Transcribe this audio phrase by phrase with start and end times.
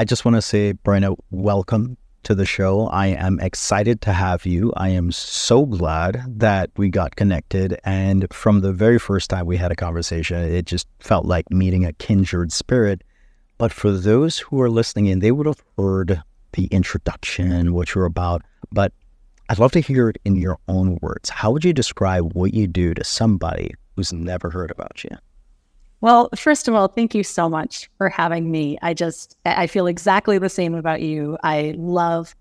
[0.00, 2.86] I just want to say, Bryna, welcome to the show.
[2.86, 4.72] I am excited to have you.
[4.74, 7.78] I am so glad that we got connected.
[7.84, 11.84] And from the very first time we had a conversation, it just felt like meeting
[11.84, 13.04] a kindred spirit.
[13.58, 16.22] But for those who are listening in, they would have heard
[16.54, 18.40] the introduction, what you're about.
[18.72, 18.94] But
[19.50, 21.28] I'd love to hear it in your own words.
[21.28, 25.10] How would you describe what you do to somebody who's never heard about you?
[26.00, 28.78] Well, first of all, thank you so much for having me.
[28.80, 31.36] I just, I feel exactly the same about you.
[31.42, 32.34] I love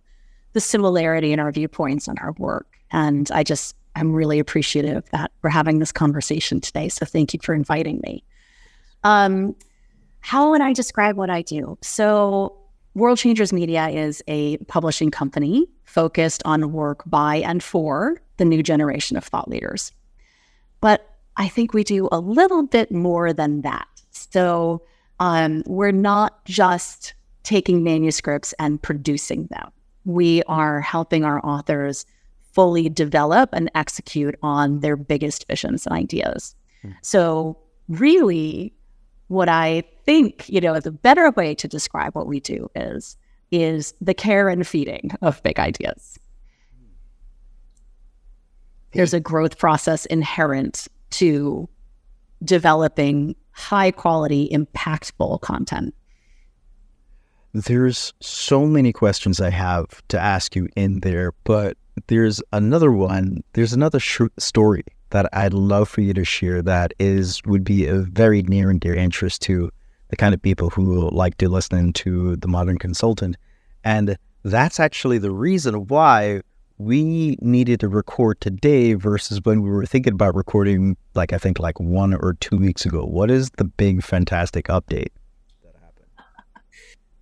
[0.54, 2.68] the similarity in our viewpoints and our work.
[2.92, 6.90] And I just, I'm really appreciative that we're having this conversation today.
[6.90, 8.24] So thank you for inviting me.
[9.04, 9.56] Um,
[10.22, 11.78] how would I describe what I do?
[11.82, 12.56] So,
[12.96, 18.64] World Changers Media is a publishing company focused on work by and for the new
[18.64, 19.94] generation of thought leaders.
[20.82, 21.09] But
[21.40, 23.88] I think we do a little bit more than that.
[24.12, 24.84] So
[25.20, 29.72] um, we're not just taking manuscripts and producing them.
[30.04, 32.06] We are helping our authors
[32.52, 36.56] fully develop and execute on their biggest visions and ideas.
[36.84, 36.96] Mm.
[37.02, 38.74] So, really,
[39.28, 43.18] what I think, you know, the better way to describe what we do is
[43.52, 46.20] is the care and feeding of big ideas.
[48.92, 51.68] There's a growth process inherent to
[52.44, 55.94] developing high quality, impactful content?
[57.54, 63.44] There's so many questions I have to ask you in there, but there's another one.
[63.54, 67.88] There's another sh- story that I'd love for you to share that is would be
[67.88, 69.72] a very near and dear interest to
[70.10, 73.38] the kind of people who like to listen to the modern consultant.
[73.84, 76.42] And that's actually the reason why
[76.80, 81.60] we needed to record today versus when we were thinking about recording, like I think
[81.60, 83.04] like one or two weeks ago.
[83.04, 85.10] What is the big fantastic update
[85.62, 86.08] that happened?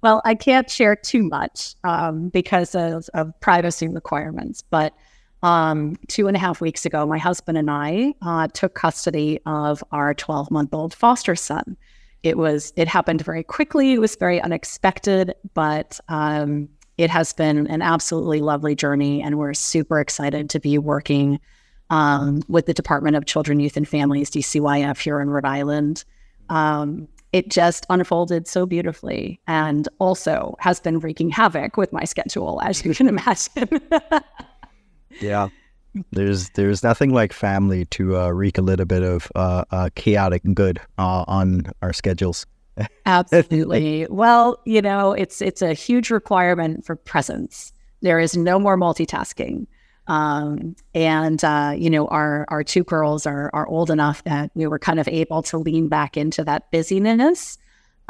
[0.04, 4.94] Well, I can't share too much um, because of, of, privacy requirements, but
[5.42, 9.84] um, two and a half weeks ago, my husband and I uh, took custody of
[9.92, 11.76] our 12 month old foster son.
[12.22, 13.94] It was, it happened very quickly.
[13.94, 19.54] It was very unexpected, but um, it has been an absolutely lovely journey, and we're
[19.54, 21.40] super excited to be working
[21.90, 26.04] um, with the Department of Children, Youth, and Families, DCYF, here in Rhode Island.
[26.50, 32.62] Um, it just unfolded so beautifully and also has been wreaking havoc with my schedule,
[32.64, 33.82] as you can imagine.
[35.22, 35.50] yeah.
[36.12, 40.44] There's there's nothing like family to uh, wreak a little bit of uh, uh, chaotic
[40.54, 42.46] good uh, on our schedules.
[43.06, 44.08] Absolutely.
[44.10, 47.74] well, you know, it's it's a huge requirement for presence.
[48.02, 49.68] There is no more multitasking.
[50.08, 54.68] Um, and uh, you know, our our two girls are are old enough that we
[54.68, 57.58] were kind of able to lean back into that busyness.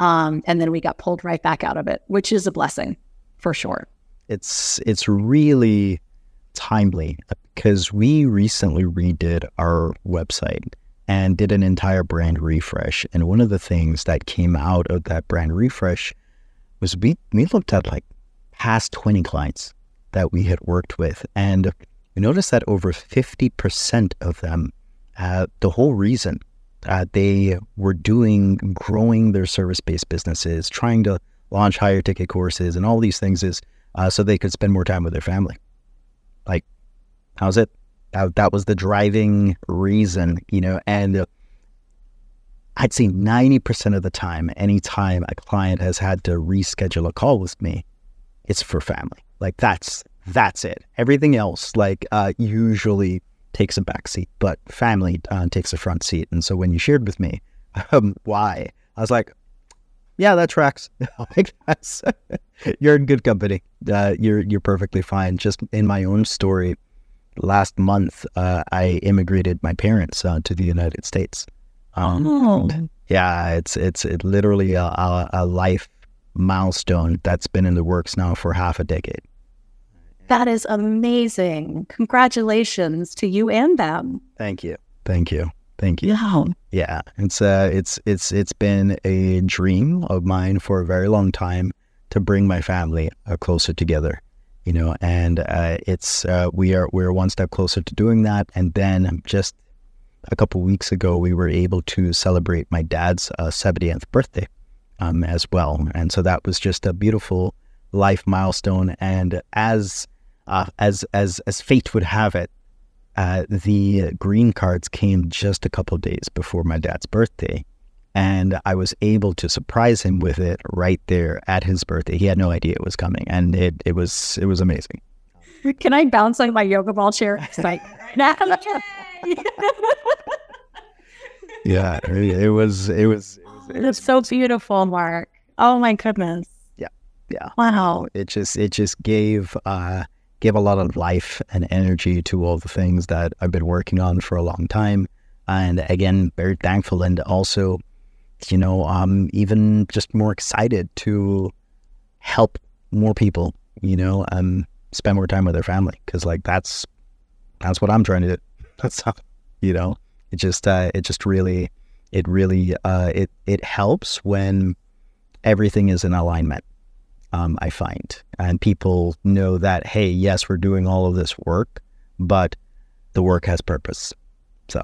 [0.00, 2.96] Um, and then we got pulled right back out of it, which is a blessing
[3.38, 3.88] for sure.
[4.28, 6.00] It's it's really
[6.54, 7.18] timely
[7.54, 10.74] because we recently redid our website
[11.08, 13.06] and did an entire brand refresh.
[13.12, 16.14] And one of the things that came out of that brand refresh
[16.80, 18.04] was we, we looked at like
[18.52, 19.72] past 20 clients
[20.12, 21.24] that we had worked with.
[21.34, 21.72] And
[22.14, 24.72] we noticed that over 50% of them,
[25.18, 26.40] uh, the whole reason
[26.86, 31.18] uh, they were doing, growing their service based businesses, trying to
[31.50, 33.62] launch higher ticket courses and all these things is
[33.94, 35.56] uh, so they could spend more time with their family.
[36.46, 36.64] Like,
[37.36, 37.70] how's it?
[38.12, 41.26] That, that was the driving reason, you know, and
[42.76, 47.38] I'd say 90% of the time, anytime a client has had to reschedule a call
[47.38, 47.84] with me,
[48.44, 49.24] it's for family.
[49.40, 50.84] Like that's, that's it.
[50.96, 56.02] Everything else, like, uh, usually takes a back seat, but family uh, takes a front
[56.02, 56.28] seat.
[56.30, 57.40] And so when you shared with me,
[57.92, 59.32] um, why, I was like,
[60.18, 60.90] yeah, that tracks.
[61.36, 62.02] like that's,
[62.80, 63.62] you're in good company.
[63.90, 65.38] Uh, you're you're perfectly fine.
[65.38, 66.74] Just in my own story,
[67.42, 71.46] last month, uh, I immigrated my parents uh, to the United States.
[71.94, 72.88] Um, oh.
[73.08, 75.88] Yeah, it's it's it literally a, a, a, life
[76.34, 79.22] milestone that's been in the works now for half a decade.
[80.28, 81.86] That is amazing!
[81.88, 84.20] Congratulations to you and them.
[84.36, 84.76] Thank you,
[85.06, 86.10] thank you, thank you.
[86.10, 87.00] Yeah, yeah.
[87.16, 91.72] It's uh, it's it's it's been a dream of mine for a very long time
[92.10, 94.20] to bring my family uh, closer together
[94.64, 98.50] you know, and uh, it's uh, we are we're one step closer to doing that.
[98.54, 99.54] And then just
[100.30, 104.46] a couple weeks ago, we were able to celebrate my dad's uh, 70th birthday
[104.98, 107.54] um, as well, and so that was just a beautiful
[107.92, 108.94] life milestone.
[109.00, 110.06] And as
[110.46, 112.50] uh, as as as fate would have it,
[113.16, 117.64] uh, the green cards came just a couple days before my dad's birthday,
[118.18, 122.18] And I was able to surprise him with it right there at his birthday.
[122.18, 125.00] He had no idea it was coming, and it it was it was amazing.
[125.78, 127.48] Can I bounce on my yoga ball chair?
[127.58, 127.80] Like,
[131.64, 133.38] yeah, it was it was.
[133.38, 135.28] It was it That's so beautiful, Mark.
[135.58, 136.48] Oh my goodness.
[136.76, 136.88] Yeah,
[137.30, 137.50] yeah.
[137.56, 138.08] Wow.
[138.14, 140.04] It just it just gave uh
[140.40, 144.00] gave a lot of life and energy to all the things that I've been working
[144.00, 145.06] on for a long time.
[145.46, 147.78] And again, very thankful and also,
[148.48, 151.50] you know, um, even just more excited to
[152.18, 152.58] help
[152.90, 156.00] more people, you know, um, spend more time with their family.
[156.06, 156.86] Cause like that's,
[157.60, 158.42] that's what I'm trying to do.
[158.78, 159.12] That's how,
[159.60, 159.96] you know,
[160.30, 161.68] it just, uh, it just really,
[162.12, 164.76] it really, uh, it, it helps when
[165.42, 166.62] everything is in alignment
[167.32, 168.22] um, I find.
[168.38, 171.82] And people know that, hey, yes, we're doing all of this work,
[172.18, 172.56] but
[173.12, 174.12] the work has purpose.
[174.68, 174.82] So,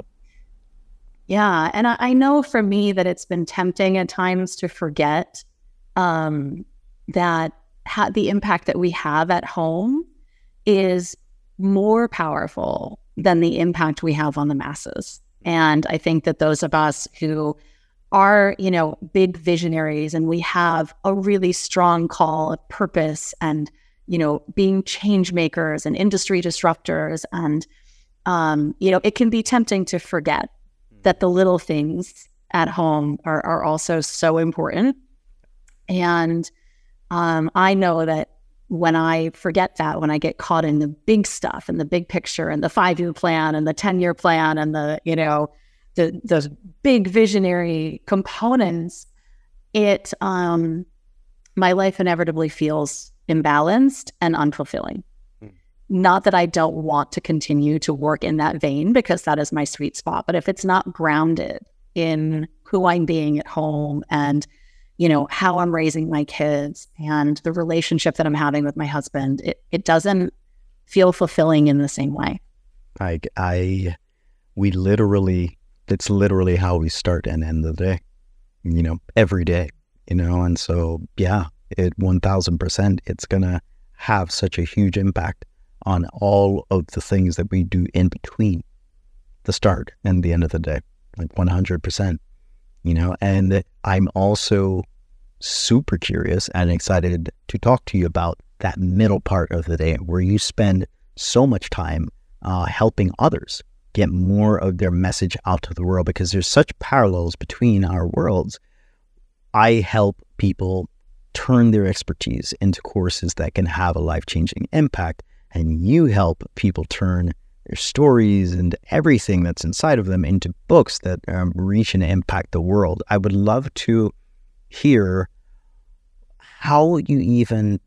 [1.26, 1.70] yeah.
[1.72, 5.42] And I, I know for me that it's been tempting at times to forget
[5.96, 6.64] um,
[7.08, 7.52] that
[7.86, 10.04] ha- the impact that we have at home
[10.66, 11.16] is
[11.58, 15.20] more powerful than the impact we have on the masses.
[15.44, 17.56] And I think that those of us who
[18.12, 23.70] are, you know, big visionaries and we have a really strong call of purpose and,
[24.06, 27.24] you know, being change makers and industry disruptors.
[27.32, 27.66] And,
[28.26, 30.48] um, you know, it can be tempting to forget
[31.04, 34.96] that the little things at home are, are also so important.
[35.88, 36.50] And
[37.10, 38.30] um, I know that
[38.68, 42.08] when I forget that, when I get caught in the big stuff and the big
[42.08, 45.50] picture and the five year plan and the 10 year plan and the, you know,
[45.94, 46.48] the those
[46.82, 49.06] big visionary components,
[49.72, 50.86] it um,
[51.56, 55.02] my life inevitably feels imbalanced and unfulfilling.
[55.88, 59.52] Not that I don't want to continue to work in that vein because that is
[59.52, 61.58] my sweet spot, but if it's not grounded
[61.94, 64.46] in who I'm being at home and
[64.96, 68.86] you know how I'm raising my kids and the relationship that I'm having with my
[68.86, 70.32] husband, it, it doesn't
[70.86, 72.40] feel fulfilling in the same way.
[73.00, 73.96] I I
[74.54, 75.58] we literally
[75.88, 78.00] it's literally how we start and end the day,
[78.62, 79.68] you know, every day,
[80.08, 83.60] you know, and so yeah, it 1000%, it's to
[83.96, 85.44] have such a huge impact
[85.84, 88.62] on all of the things that we do in between
[89.44, 90.80] the start and the end of the day,
[91.18, 92.18] like 100%,
[92.82, 94.82] you know, and I'm also
[95.40, 99.96] super curious and excited to talk to you about that middle part of the day
[99.96, 100.86] where you spend
[101.16, 102.08] so much time
[102.42, 106.76] uh, helping others get more of their message out to the world because there's such
[106.78, 108.58] parallels between our worlds.
[109.52, 110.88] I help people
[111.32, 115.22] turn their expertise into courses that can have a life changing impact.
[115.54, 117.32] And you help people turn
[117.66, 122.52] their stories and everything that's inside of them into books that um, reach and impact
[122.52, 123.02] the world.
[123.08, 124.12] I would love to
[124.68, 125.28] hear
[126.38, 127.80] how you even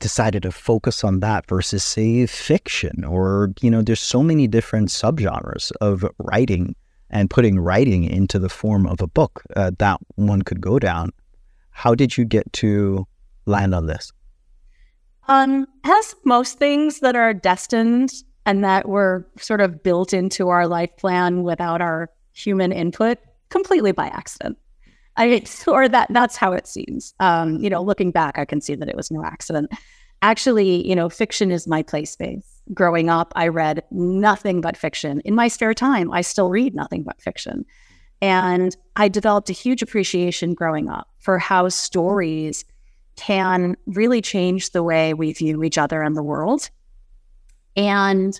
[0.00, 4.88] decided to focus on that versus say fiction or you know there's so many different
[4.88, 6.74] subgenres of writing
[7.10, 11.10] and putting writing into the form of a book uh, that one could go down
[11.70, 13.06] how did you get to
[13.46, 14.12] land on this
[15.28, 18.12] um as most things that are destined
[18.46, 23.18] and that were sort of built into our life plan without our human input
[23.50, 24.58] completely by accident
[25.16, 27.14] I or that that's how it seems.
[27.20, 29.70] Um, you know, looking back, I can see that it was no accident.
[30.22, 32.62] Actually, you know, fiction is my play space.
[32.72, 35.20] Growing up, I read nothing but fiction.
[35.20, 37.66] In my spare time, I still read nothing but fiction.
[38.22, 42.64] And I developed a huge appreciation growing up for how stories
[43.16, 46.70] can really change the way we view each other and the world.
[47.76, 48.38] And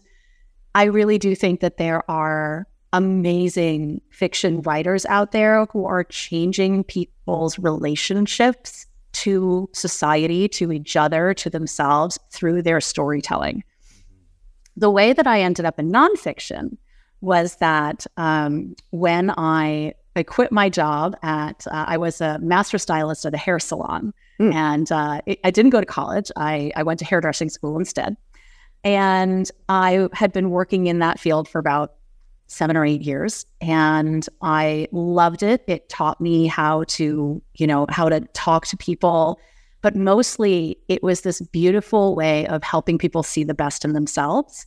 [0.74, 6.84] I really do think that there are amazing fiction writers out there who are changing
[6.84, 13.64] people's relationships to society, to each other, to themselves through their storytelling.
[14.76, 16.76] The way that I ended up in nonfiction
[17.20, 22.78] was that um, when I I quit my job at uh, I was a master
[22.78, 24.52] stylist at a hair salon, mm.
[24.54, 26.30] and uh, I didn't go to college.
[26.36, 28.16] I I went to hairdressing school instead,
[28.82, 31.94] and I had been working in that field for about
[32.46, 35.64] seven or eight years and I loved it.
[35.66, 39.40] It taught me how to, you know, how to talk to people.
[39.80, 44.66] But mostly it was this beautiful way of helping people see the best in themselves.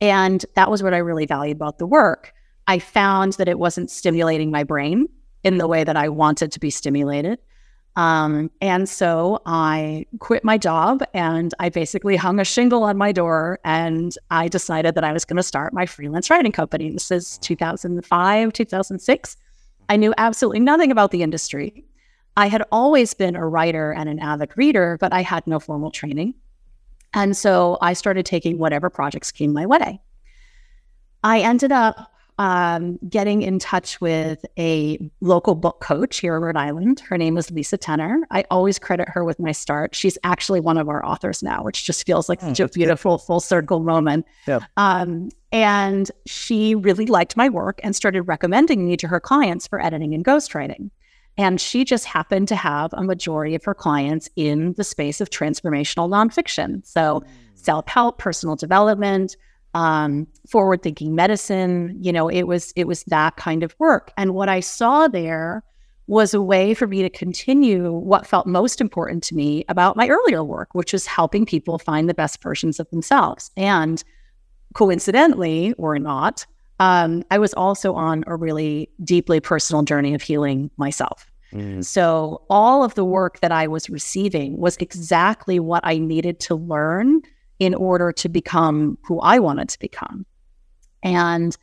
[0.00, 2.32] And that was what I really valued about the work.
[2.66, 5.08] I found that it wasn't stimulating my brain
[5.44, 7.38] in the way that I wanted to be stimulated.
[7.96, 13.12] Um, and so I quit my job and I basically hung a shingle on my
[13.12, 16.90] door and I decided that I was going to start my freelance writing company.
[16.90, 19.36] This is 2005, 2006.
[19.90, 21.84] I knew absolutely nothing about the industry.
[22.36, 25.90] I had always been a writer and an avid reader, but I had no formal
[25.90, 26.34] training.
[27.12, 30.00] And so I started taking whatever projects came my way.
[31.22, 36.56] I ended up um, getting in touch with a local book coach here in Rhode
[36.56, 37.00] Island.
[37.00, 38.22] Her name is Lisa Tener.
[38.30, 39.94] I always credit her with my start.
[39.94, 42.72] She's actually one of our authors now, which just feels like such a hmm.
[42.72, 44.26] beautiful full circle moment.
[44.46, 44.60] Yeah.
[44.76, 49.80] Um, and she really liked my work and started recommending me to her clients for
[49.80, 50.90] editing and ghostwriting.
[51.36, 55.30] And she just happened to have a majority of her clients in the space of
[55.30, 56.84] transformational nonfiction.
[56.86, 57.26] So, mm.
[57.54, 59.36] self help, personal development,
[59.74, 61.96] um, forward thinking medicine.
[62.00, 64.12] You know, it was it was that kind of work.
[64.16, 65.62] And what I saw there
[66.06, 70.08] was a way for me to continue what felt most important to me about my
[70.08, 73.50] earlier work, which was helping people find the best versions of themselves.
[73.56, 74.02] And
[74.74, 76.44] coincidentally, or not,
[76.80, 81.30] um, I was also on a really deeply personal journey of healing myself.
[81.52, 81.84] Mm.
[81.84, 86.54] So, all of the work that I was receiving was exactly what I needed to
[86.54, 87.22] learn
[87.62, 90.26] in order to become who I wanted to become.
[91.04, 91.56] And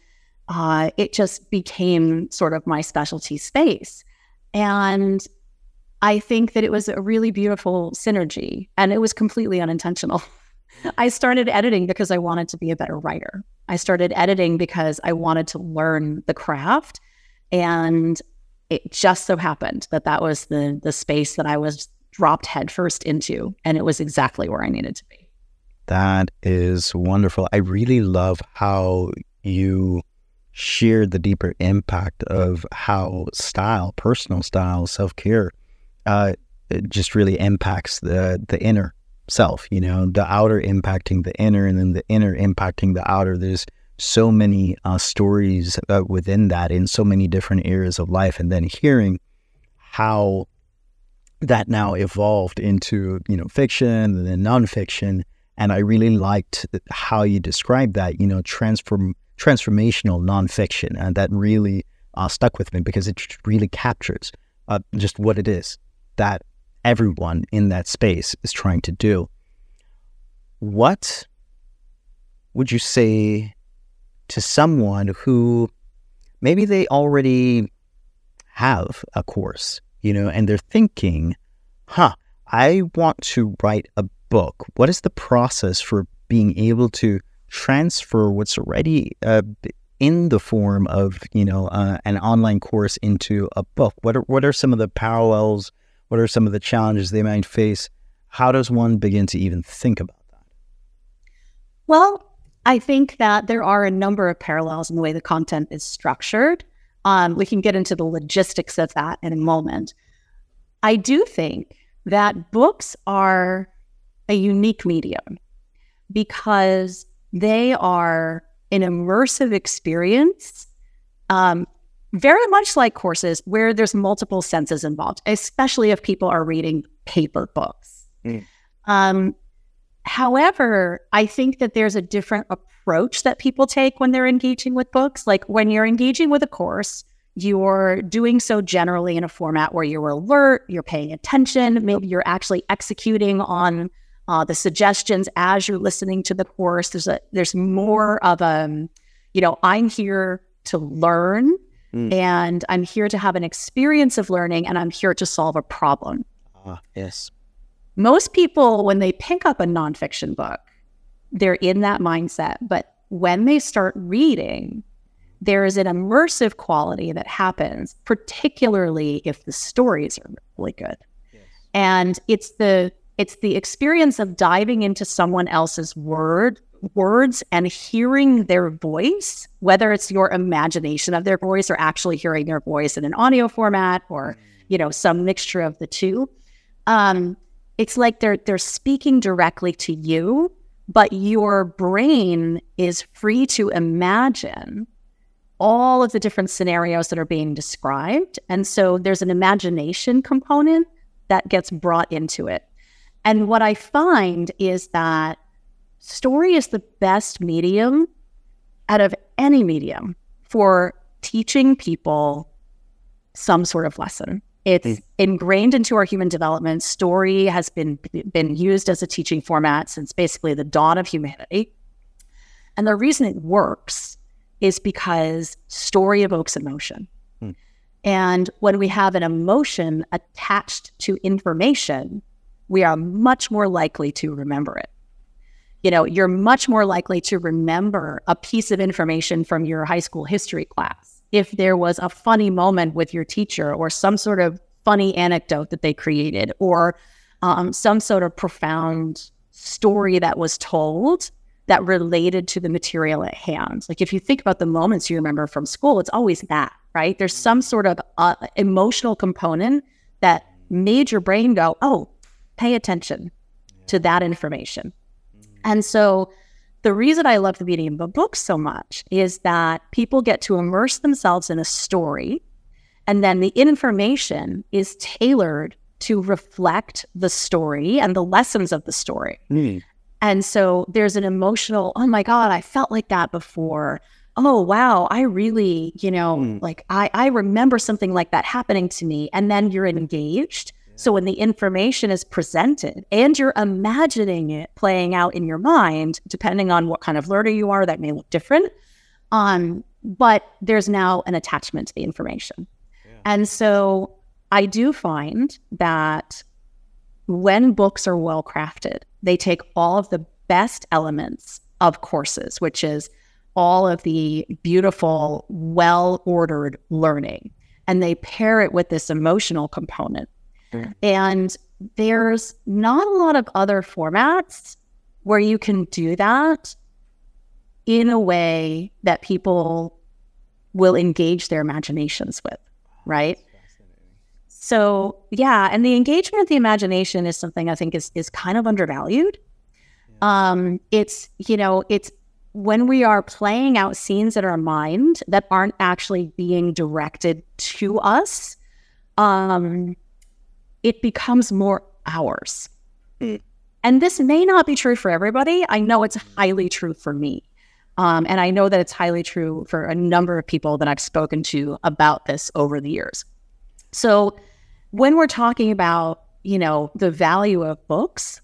[0.47, 4.05] uh, it just became sort of my specialty space.
[4.53, 5.25] And
[6.01, 10.23] I think that it was a really beautiful synergy and it was completely unintentional.
[10.97, 13.43] I started editing because I wanted to be a better writer.
[13.67, 17.01] I started editing because I wanted to learn the craft.
[17.51, 18.17] And
[18.69, 23.03] it just so happened that that was the, the space that I was dropped headfirst
[23.03, 23.53] into.
[23.65, 25.18] And it was exactly where I needed to be.
[25.89, 27.47] That is wonderful.
[27.51, 29.09] I really love how
[29.41, 30.03] you
[30.51, 35.49] shared the deeper impact of how style, personal style, self care,
[36.05, 36.33] uh,
[36.89, 38.93] just really impacts the the inner
[39.29, 39.67] self.
[39.71, 43.35] You know, the outer impacting the inner, and then the inner impacting the outer.
[43.35, 43.65] There's
[43.97, 48.51] so many uh, stories uh, within that in so many different areas of life, and
[48.51, 49.19] then hearing
[49.75, 50.45] how
[51.41, 55.23] that now evolved into you know fiction and then nonfiction
[55.59, 61.29] and I really liked how you described that, you know, transform transformational nonfiction, and that
[61.31, 61.85] really
[62.15, 64.31] uh, stuck with me because it really captures
[64.69, 65.77] uh, just what it is
[66.15, 66.41] that
[66.83, 69.29] everyone in that space is trying to do.
[70.59, 71.27] What
[72.53, 73.53] would you say
[74.29, 75.69] to someone who
[76.41, 77.71] maybe they already
[78.53, 81.35] have a course, you know, and they're thinking,
[81.87, 82.13] huh,
[82.47, 87.19] I want to write a book, what is the process for being able to
[87.49, 89.41] transfer what's already uh,
[89.99, 93.93] in the form of you know uh, an online course into a book?
[94.01, 95.71] What are what are some of the parallels?
[96.07, 97.89] What are some of the challenges they might face?
[98.29, 100.43] How does one begin to even think about that?
[101.87, 102.23] Well,
[102.65, 105.83] I think that there are a number of parallels in the way the content is
[105.83, 106.63] structured.
[107.05, 109.93] Um, we can get into the logistics of that in a moment.
[110.83, 113.69] I do think that books are
[114.29, 115.37] a unique medium
[116.11, 120.67] because they are an immersive experience,
[121.29, 121.67] um,
[122.13, 127.49] very much like courses where there's multiple senses involved, especially if people are reading paper
[127.53, 128.07] books.
[128.25, 128.45] Mm.
[128.85, 129.35] Um,
[130.03, 134.91] however, I think that there's a different approach that people take when they're engaging with
[134.91, 135.27] books.
[135.27, 137.03] Like when you're engaging with a course,
[137.35, 142.23] you're doing so generally in a format where you're alert, you're paying attention, maybe you're
[142.25, 143.89] actually executing on
[144.29, 146.89] uh, the suggestions as you're listening to the course.
[146.89, 148.89] There's a there's more of a, um,
[149.33, 151.51] you know, I'm here to learn,
[151.93, 152.13] mm.
[152.13, 155.63] and I'm here to have an experience of learning, and I'm here to solve a
[155.63, 156.25] problem.
[156.63, 157.31] Ah, yes.
[157.95, 160.59] Most people, when they pick up a nonfiction book,
[161.31, 162.57] they're in that mindset.
[162.61, 164.83] But when they start reading,
[165.41, 170.97] there is an immersive quality that happens, particularly if the stories are really good.
[171.33, 171.43] Yes.
[171.73, 176.57] And it's the it's the experience of diving into someone else's word
[176.95, 182.45] words and hearing their voice, whether it's your imagination of their voice or actually hearing
[182.45, 184.37] their voice in an audio format or,
[184.69, 186.29] you know, some mixture of the two.
[186.87, 187.35] Um,
[187.77, 190.49] it's like they're they're speaking directly to you,
[190.87, 194.87] but your brain is free to imagine
[195.59, 198.39] all of the different scenarios that are being described.
[198.47, 200.87] And so there's an imagination component
[201.27, 202.63] that gets brought into it.
[203.25, 205.37] And what I find is that
[205.99, 208.07] story is the best medium
[208.87, 212.49] out of any medium for teaching people
[213.35, 214.41] some sort of lesson.
[214.65, 215.01] It's mm.
[215.17, 216.83] ingrained into our human development.
[216.83, 217.97] Story has been
[218.31, 221.71] been used as a teaching format since basically the dawn of humanity.
[222.75, 224.17] And the reason it works
[224.61, 227.07] is because story evokes emotion.
[227.41, 227.55] Mm.
[228.03, 232.21] And when we have an emotion attached to information,
[232.69, 234.89] we are much more likely to remember it.
[235.83, 239.99] You know, you're much more likely to remember a piece of information from your high
[239.99, 244.39] school history class if there was a funny moment with your teacher or some sort
[244.39, 246.97] of funny anecdote that they created or
[247.41, 251.31] um, some sort of profound story that was told
[251.67, 253.85] that related to the material at hand.
[253.87, 257.17] Like if you think about the moments you remember from school, it's always that, right?
[257.17, 259.83] There's some sort of uh, emotional component
[260.21, 262.09] that made your brain go, oh,
[262.59, 263.31] pay attention
[263.87, 264.93] to that information.
[265.63, 266.31] And so
[266.83, 270.57] the reason I love the medium of books so much is that people get to
[270.57, 272.41] immerse themselves in a story,
[273.07, 278.91] and then the information is tailored to reflect the story and the lessons of the
[278.91, 279.39] story.
[279.49, 279.83] Mm.
[280.21, 283.99] And so there's an emotional, oh my God, I felt like that before.
[284.37, 286.61] Oh, wow, I really, you know, mm.
[286.61, 289.29] like I, I remember something like that happening to me.
[289.33, 290.71] And then you're engaged.
[290.99, 296.19] So when the information is presented and you're imagining it playing out in your mind,
[296.27, 298.69] depending on what kind of learner you are, that may look different.
[299.31, 302.67] Um, but there's now an attachment to the information.
[303.05, 303.13] Yeah.
[303.23, 304.13] And so
[304.51, 306.43] I do find that
[307.27, 312.83] when books are well crafted, they take all of the best elements of courses, which
[312.83, 313.09] is
[313.55, 317.51] all of the beautiful, well ordered learning,
[317.87, 320.27] and they pair it with this emotional component.
[320.73, 320.93] Mm.
[321.01, 321.57] And
[321.95, 324.77] there's not a lot of other formats
[325.23, 326.75] where you can do that
[327.85, 329.97] in a way that people
[330.73, 332.59] will engage their imaginations with,
[333.05, 333.39] right?
[334.47, 338.57] So yeah, and the engagement of the imagination is something I think is is kind
[338.57, 339.37] of undervalued.
[340.21, 342.11] Um, it's you know it's
[342.51, 347.99] when we are playing out scenes in our mind that aren't actually being directed to
[347.99, 348.57] us.
[349.17, 349.95] Um,
[350.83, 352.69] it becomes more ours.
[353.19, 353.41] Mm.
[353.83, 355.63] And this may not be true for everybody.
[355.69, 357.43] I know it's highly true for me.
[357.97, 360.99] Um, and I know that it's highly true for a number of people that I've
[360.99, 363.25] spoken to about this over the years.
[363.91, 364.37] So
[364.91, 368.41] when we're talking about, you know, the value of books,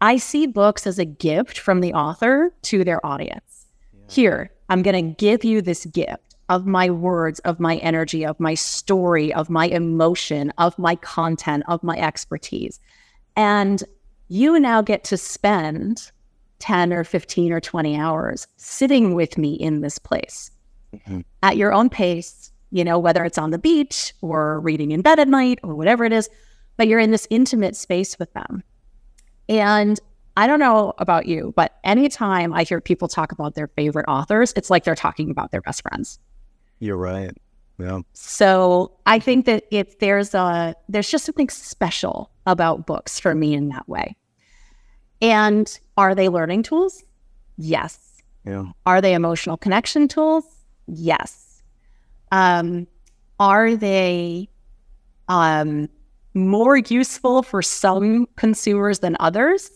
[0.00, 3.66] I see books as a gift from the author to their audience.
[3.92, 4.14] Yeah.
[4.14, 8.38] Here, I'm going to give you this gift of my words, of my energy, of
[8.38, 12.78] my story, of my emotion, of my content, of my expertise.
[13.36, 13.82] And
[14.28, 16.12] you now get to spend
[16.58, 20.50] 10 or 15 or 20 hours sitting with me in this place
[20.94, 21.20] mm-hmm.
[21.42, 25.18] at your own pace you know, whether it's on the beach or reading in bed
[25.18, 26.28] at night or whatever it is,
[26.76, 28.62] but you're in this intimate space with them.
[29.48, 29.98] And
[30.36, 34.52] I don't know about you, but anytime I hear people talk about their favorite authors,
[34.56, 36.18] it's like they're talking about their best friends.
[36.80, 37.36] You're right.
[37.78, 38.00] Yeah.
[38.12, 43.54] So I think that if there's a there's just something special about books for me
[43.54, 44.16] in that way.
[45.22, 47.04] And are they learning tools?
[47.56, 48.22] Yes.
[48.44, 48.64] Yeah.
[48.86, 50.44] Are they emotional connection tools?
[50.86, 51.62] Yes.
[52.32, 52.86] Um,
[53.38, 54.48] are they
[55.28, 55.88] um,
[56.34, 59.70] more useful for some consumers than others?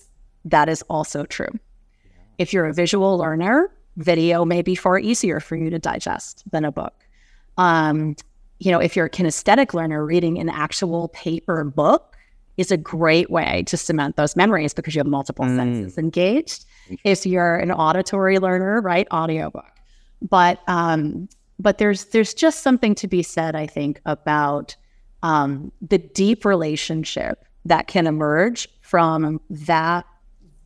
[0.44, 1.52] That is also true.
[2.38, 6.64] If you're a visual learner, video may be far easier for you to digest than
[6.64, 6.94] a book.
[7.56, 8.16] Um,
[8.58, 12.16] you know, if you're a kinesthetic learner, reading an actual paper book
[12.56, 15.56] is a great way to cement those memories because you have multiple mm.
[15.56, 16.64] senses engaged.
[17.02, 19.70] If you're an auditory learner, right, audiobook.
[20.22, 21.28] But um,
[21.58, 24.76] but there's there's just something to be said, I think, about
[25.22, 30.04] um, the deep relationship that can emerge from that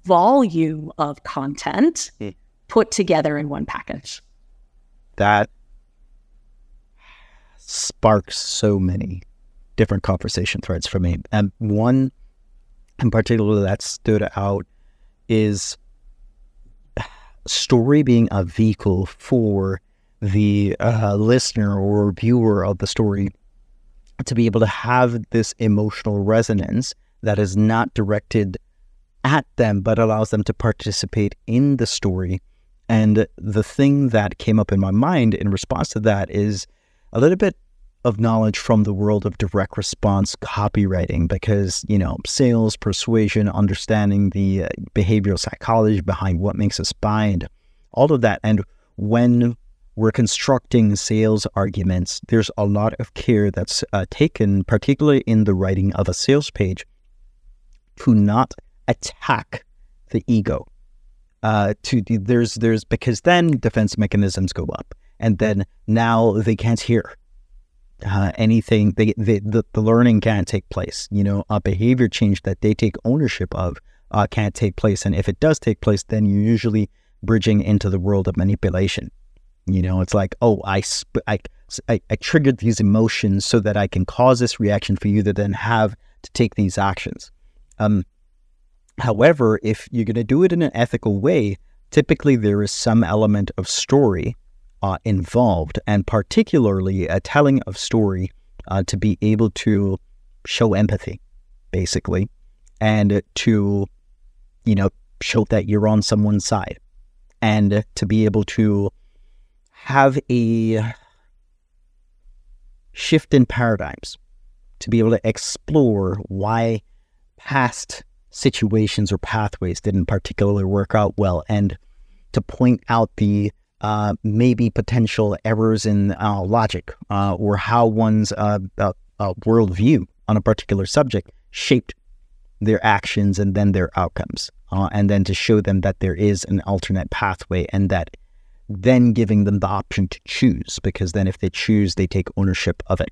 [0.04, 2.34] volume of content mm.
[2.68, 4.22] Put together in one package.
[5.16, 5.50] That
[7.56, 9.22] sparks so many
[9.76, 11.18] different conversation threads for me.
[11.32, 12.12] And one
[13.00, 14.66] in particular that stood out
[15.28, 15.76] is
[17.46, 19.80] story being a vehicle for
[20.20, 23.28] the uh, listener or viewer of the story
[24.24, 28.56] to be able to have this emotional resonance that is not directed
[29.24, 32.40] at them, but allows them to participate in the story.
[32.88, 36.66] And the thing that came up in my mind in response to that is
[37.12, 37.56] a little bit
[38.04, 44.30] of knowledge from the world of direct response copywriting because, you know, sales, persuasion, understanding
[44.30, 47.48] the uh, behavioral psychology behind what makes us buy and
[47.92, 48.40] all of that.
[48.42, 48.62] And
[48.96, 49.56] when
[49.96, 55.54] we're constructing sales arguments, there's a lot of care that's uh, taken, particularly in the
[55.54, 56.86] writing of a sales page,
[57.96, 58.54] to not
[58.86, 59.64] attack
[60.10, 60.66] the ego.
[61.42, 66.80] Uh, to there's there's because then defense mechanisms go up, and then now they can't
[66.80, 67.14] hear
[68.04, 68.92] uh, anything.
[68.92, 72.74] They, they, the, the learning can't take place you know a behavior change that they
[72.74, 73.78] take ownership of
[74.10, 76.90] uh, can't take place and if it does take place then you're usually
[77.22, 79.10] bridging into the world of manipulation.
[79.66, 81.38] You know it's like oh i sp- I,
[81.88, 85.32] I, I triggered these emotions so that i can cause this reaction for you to
[85.32, 87.30] then have to take these actions.
[87.78, 88.04] Um,
[88.98, 91.56] however if you're going to do it in an ethical way
[91.90, 94.34] typically there is some element of story
[94.82, 98.30] uh, involved, and particularly a telling of story
[98.68, 99.98] uh, to be able to
[100.46, 101.20] show empathy,
[101.72, 102.28] basically,
[102.80, 103.86] and to,
[104.64, 106.78] you know, show that you're on someone's side,
[107.42, 108.90] and to be able to
[109.72, 110.94] have a
[112.92, 114.16] shift in paradigms,
[114.80, 116.80] to be able to explore why
[117.36, 118.04] past
[118.38, 121.76] situations or pathways didn't particularly work out well, and
[122.32, 128.32] to point out the uh, maybe potential errors in uh, logic uh, or how one's
[128.32, 131.94] uh, uh, uh, worldview on a particular subject shaped
[132.60, 134.50] their actions and then their outcomes.
[134.70, 138.16] and then to show them that there is an alternate pathway and that
[138.68, 142.82] then giving them the option to choose, because then if they choose, they take ownership
[142.88, 143.10] of it.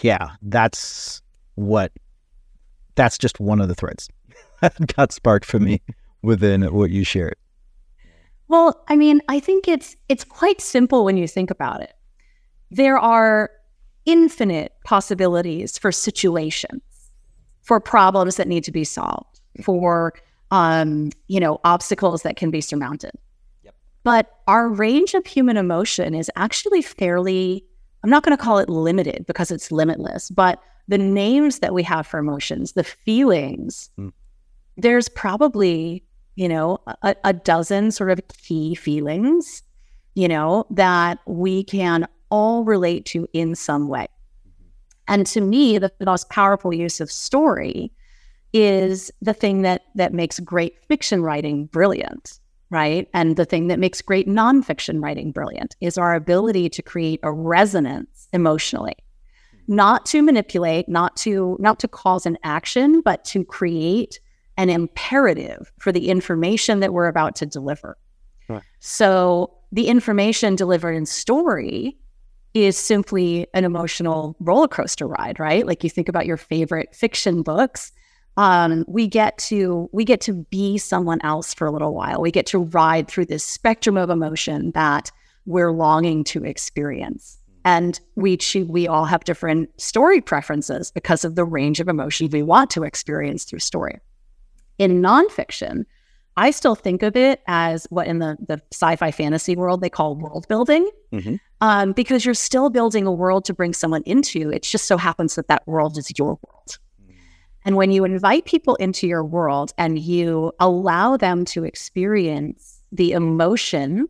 [0.00, 1.20] yeah, that's
[1.56, 1.90] what,
[2.94, 4.08] that's just one of the threads
[4.60, 5.82] that got sparked for me
[6.22, 7.36] within what you shared.
[8.48, 11.94] Well, I mean, I think it's it's quite simple when you think about it.
[12.70, 13.50] There are
[14.04, 16.82] infinite possibilities for situations,
[17.62, 20.12] for problems that need to be solved, for
[20.50, 23.12] um, you know, obstacles that can be surmounted.
[23.64, 23.74] Yep.
[24.04, 27.64] But our range of human emotion is actually fairly
[28.04, 31.82] I'm not going to call it limited because it's limitless, but the names that we
[31.82, 34.12] have for emotions, the feelings, mm.
[34.76, 39.62] there's probably you know, a, a dozen sort of key feelings,
[40.14, 44.06] you know, that we can all relate to in some way.
[45.08, 47.92] And to me, the, the most powerful use of story
[48.52, 52.38] is the thing that that makes great fiction writing brilliant,
[52.70, 53.08] right?
[53.12, 57.32] And the thing that makes great nonfiction writing brilliant is our ability to create a
[57.32, 58.96] resonance emotionally,
[59.68, 64.20] not to manipulate, not to not to cause an action, but to create
[64.56, 67.96] an imperative for the information that we're about to deliver.
[68.48, 68.62] Right.
[68.80, 71.96] So the information delivered in story
[72.54, 75.66] is simply an emotional roller coaster ride, right?
[75.66, 77.92] Like you think about your favorite fiction books.
[78.36, 82.20] Um, we get to we get to be someone else for a little while.
[82.20, 85.10] We get to ride through this spectrum of emotion that
[85.46, 87.38] we're longing to experience.
[87.64, 92.42] And we we all have different story preferences because of the range of emotion we
[92.42, 93.98] want to experience through story.
[94.78, 95.84] In nonfiction,
[96.36, 99.90] I still think of it as what in the, the sci fi fantasy world they
[99.90, 101.36] call world building, mm-hmm.
[101.60, 104.50] um, because you're still building a world to bring someone into.
[104.50, 106.78] It just so happens that that world is your world.
[107.06, 107.14] Mm.
[107.66, 113.12] And when you invite people into your world and you allow them to experience the
[113.12, 114.08] emotion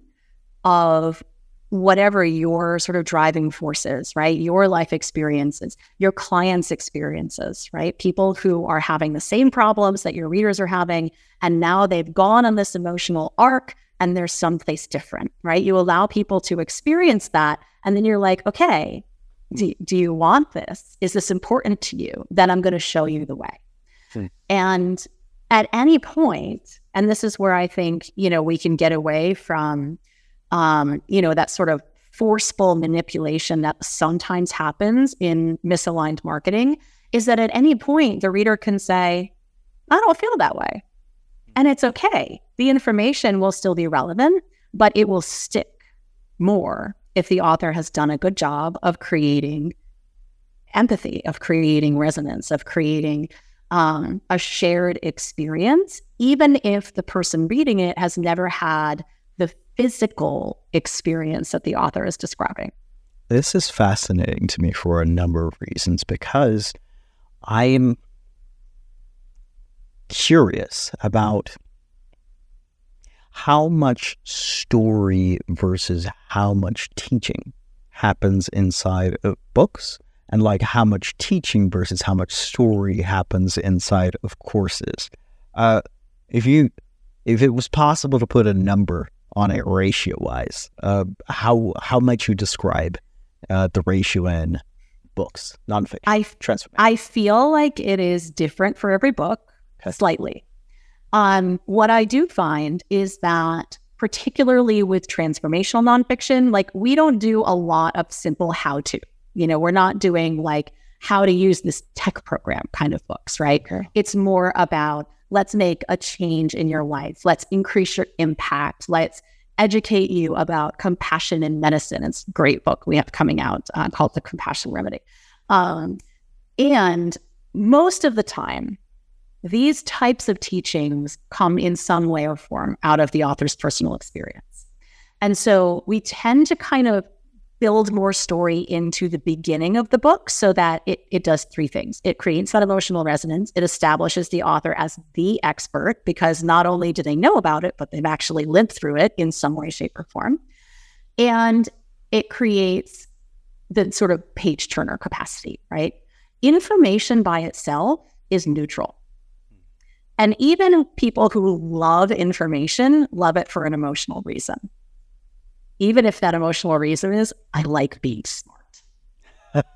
[0.64, 1.24] of
[1.72, 4.38] whatever your sort of driving forces, right?
[4.38, 7.98] Your life experiences, your clients' experiences, right?
[7.98, 11.10] People who are having the same problems that your readers are having.
[11.40, 15.62] And now they've gone on this emotional arc and they're someplace different, right?
[15.62, 17.58] You allow people to experience that.
[17.86, 19.02] And then you're like, okay,
[19.54, 20.98] do, do you want this?
[21.00, 22.26] Is this important to you?
[22.30, 23.60] Then I'm going to show you the way.
[24.12, 24.26] Hmm.
[24.50, 25.06] And
[25.50, 29.32] at any point, and this is where I think, you know, we can get away
[29.32, 29.98] from
[30.52, 36.76] um, you know, that sort of forceful manipulation that sometimes happens in misaligned marketing
[37.12, 39.32] is that at any point the reader can say,
[39.90, 40.84] I don't feel that way.
[41.56, 42.40] And it's okay.
[42.58, 45.68] The information will still be relevant, but it will stick
[46.38, 49.74] more if the author has done a good job of creating
[50.74, 53.28] empathy, of creating resonance, of creating
[53.70, 59.04] um, a shared experience, even if the person reading it has never had
[59.82, 62.70] physical experience that the author is describing.
[63.26, 66.72] This is fascinating to me for a number of reasons because
[67.42, 67.98] I'm
[70.08, 71.56] curious about
[73.30, 77.52] how much story versus how much teaching
[77.90, 84.14] happens inside of books and like how much teaching versus how much story happens inside
[84.22, 85.10] of courses.
[85.54, 85.80] Uh,
[86.28, 86.70] if you
[87.24, 90.70] if it was possible to put a number on it ratio wise.
[90.82, 92.98] Uh, how how might you describe
[93.50, 94.58] uh, the ratio in
[95.14, 96.24] books, nonfiction, I.
[96.76, 99.40] I feel like it is different for every book,
[99.80, 99.92] okay.
[99.92, 100.44] slightly.
[101.12, 107.42] Um, what I do find is that particularly with transformational nonfiction, like we don't do
[107.44, 108.98] a lot of simple how to.
[109.34, 113.38] You know, we're not doing like how to use this tech program kind of books,
[113.38, 113.62] right?
[113.94, 117.24] It's more about let's make a change in your life.
[117.24, 118.88] Let's increase your impact.
[118.88, 119.22] Let's
[119.56, 122.04] educate you about compassion in medicine.
[122.04, 125.00] It's a great book we have coming out uh, called The Compassion Remedy.
[125.48, 125.98] Um,
[126.58, 127.16] and
[127.54, 128.76] most of the time,
[129.42, 133.94] these types of teachings come in some way or form out of the author's personal
[133.94, 134.66] experience.
[135.20, 137.06] And so we tend to kind of
[137.62, 141.68] build more story into the beginning of the book so that it, it does three
[141.68, 142.00] things.
[142.02, 143.52] It creates that emotional resonance.
[143.54, 147.76] It establishes the author as the expert because not only do they know about it,
[147.78, 150.40] but they've actually lived through it in some way, shape, or form.
[151.18, 151.68] And
[152.10, 153.06] it creates
[153.70, 155.94] the sort of page turner capacity, right?
[156.42, 158.96] Information by itself is neutral.
[160.18, 164.68] And even people who love information love it for an emotional reason
[165.82, 168.82] even if that emotional reason is I like being smart.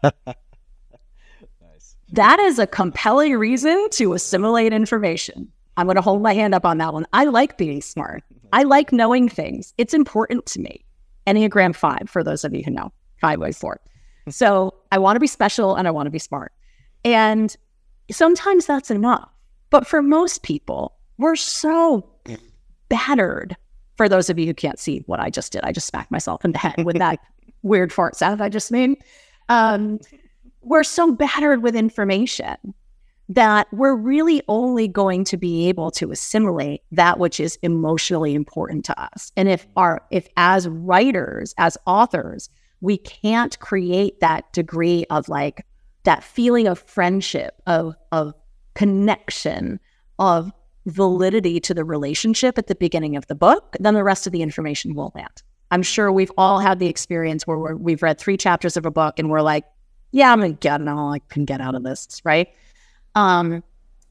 [0.07, 1.97] nice.
[2.12, 5.51] That is a compelling reason to assimilate information.
[5.77, 7.07] I'm going to hold my hand up on that one.
[7.12, 8.23] I like being smart.
[8.53, 9.75] I like knowing things.
[9.79, 10.85] It's important to me.
[11.27, 13.81] Enneagram 5, for those of you who know, 5 by 4.
[14.29, 16.53] So I want to be special and I want to be smart.
[17.05, 17.55] And
[18.12, 19.29] sometimes that's enough.
[19.71, 22.09] But for most people, we're so
[22.88, 23.57] battered
[23.96, 26.44] for those of you who can't see what I just did, I just smacked myself
[26.44, 27.18] in the head with that
[27.62, 28.96] weird fart sound I just made.
[29.48, 29.98] Um,
[30.62, 32.56] we're so battered with information
[33.28, 38.85] that we're really only going to be able to assimilate that which is emotionally important
[38.85, 39.32] to us.
[39.37, 42.48] And if our if as writers, as authors,
[42.80, 45.66] we can't create that degree of like
[46.04, 48.35] that feeling of friendship, of of
[48.74, 49.80] connection,
[50.18, 50.52] of
[50.87, 54.42] validity to the relationship at the beginning of the book, then the rest of the
[54.42, 55.42] information will land.
[55.70, 58.90] I'm sure we've all had the experience where we have read three chapters of a
[58.90, 59.64] book and we're like,
[60.12, 62.49] yeah, I'm getting all I can get out of this, right?
[63.16, 63.64] Um,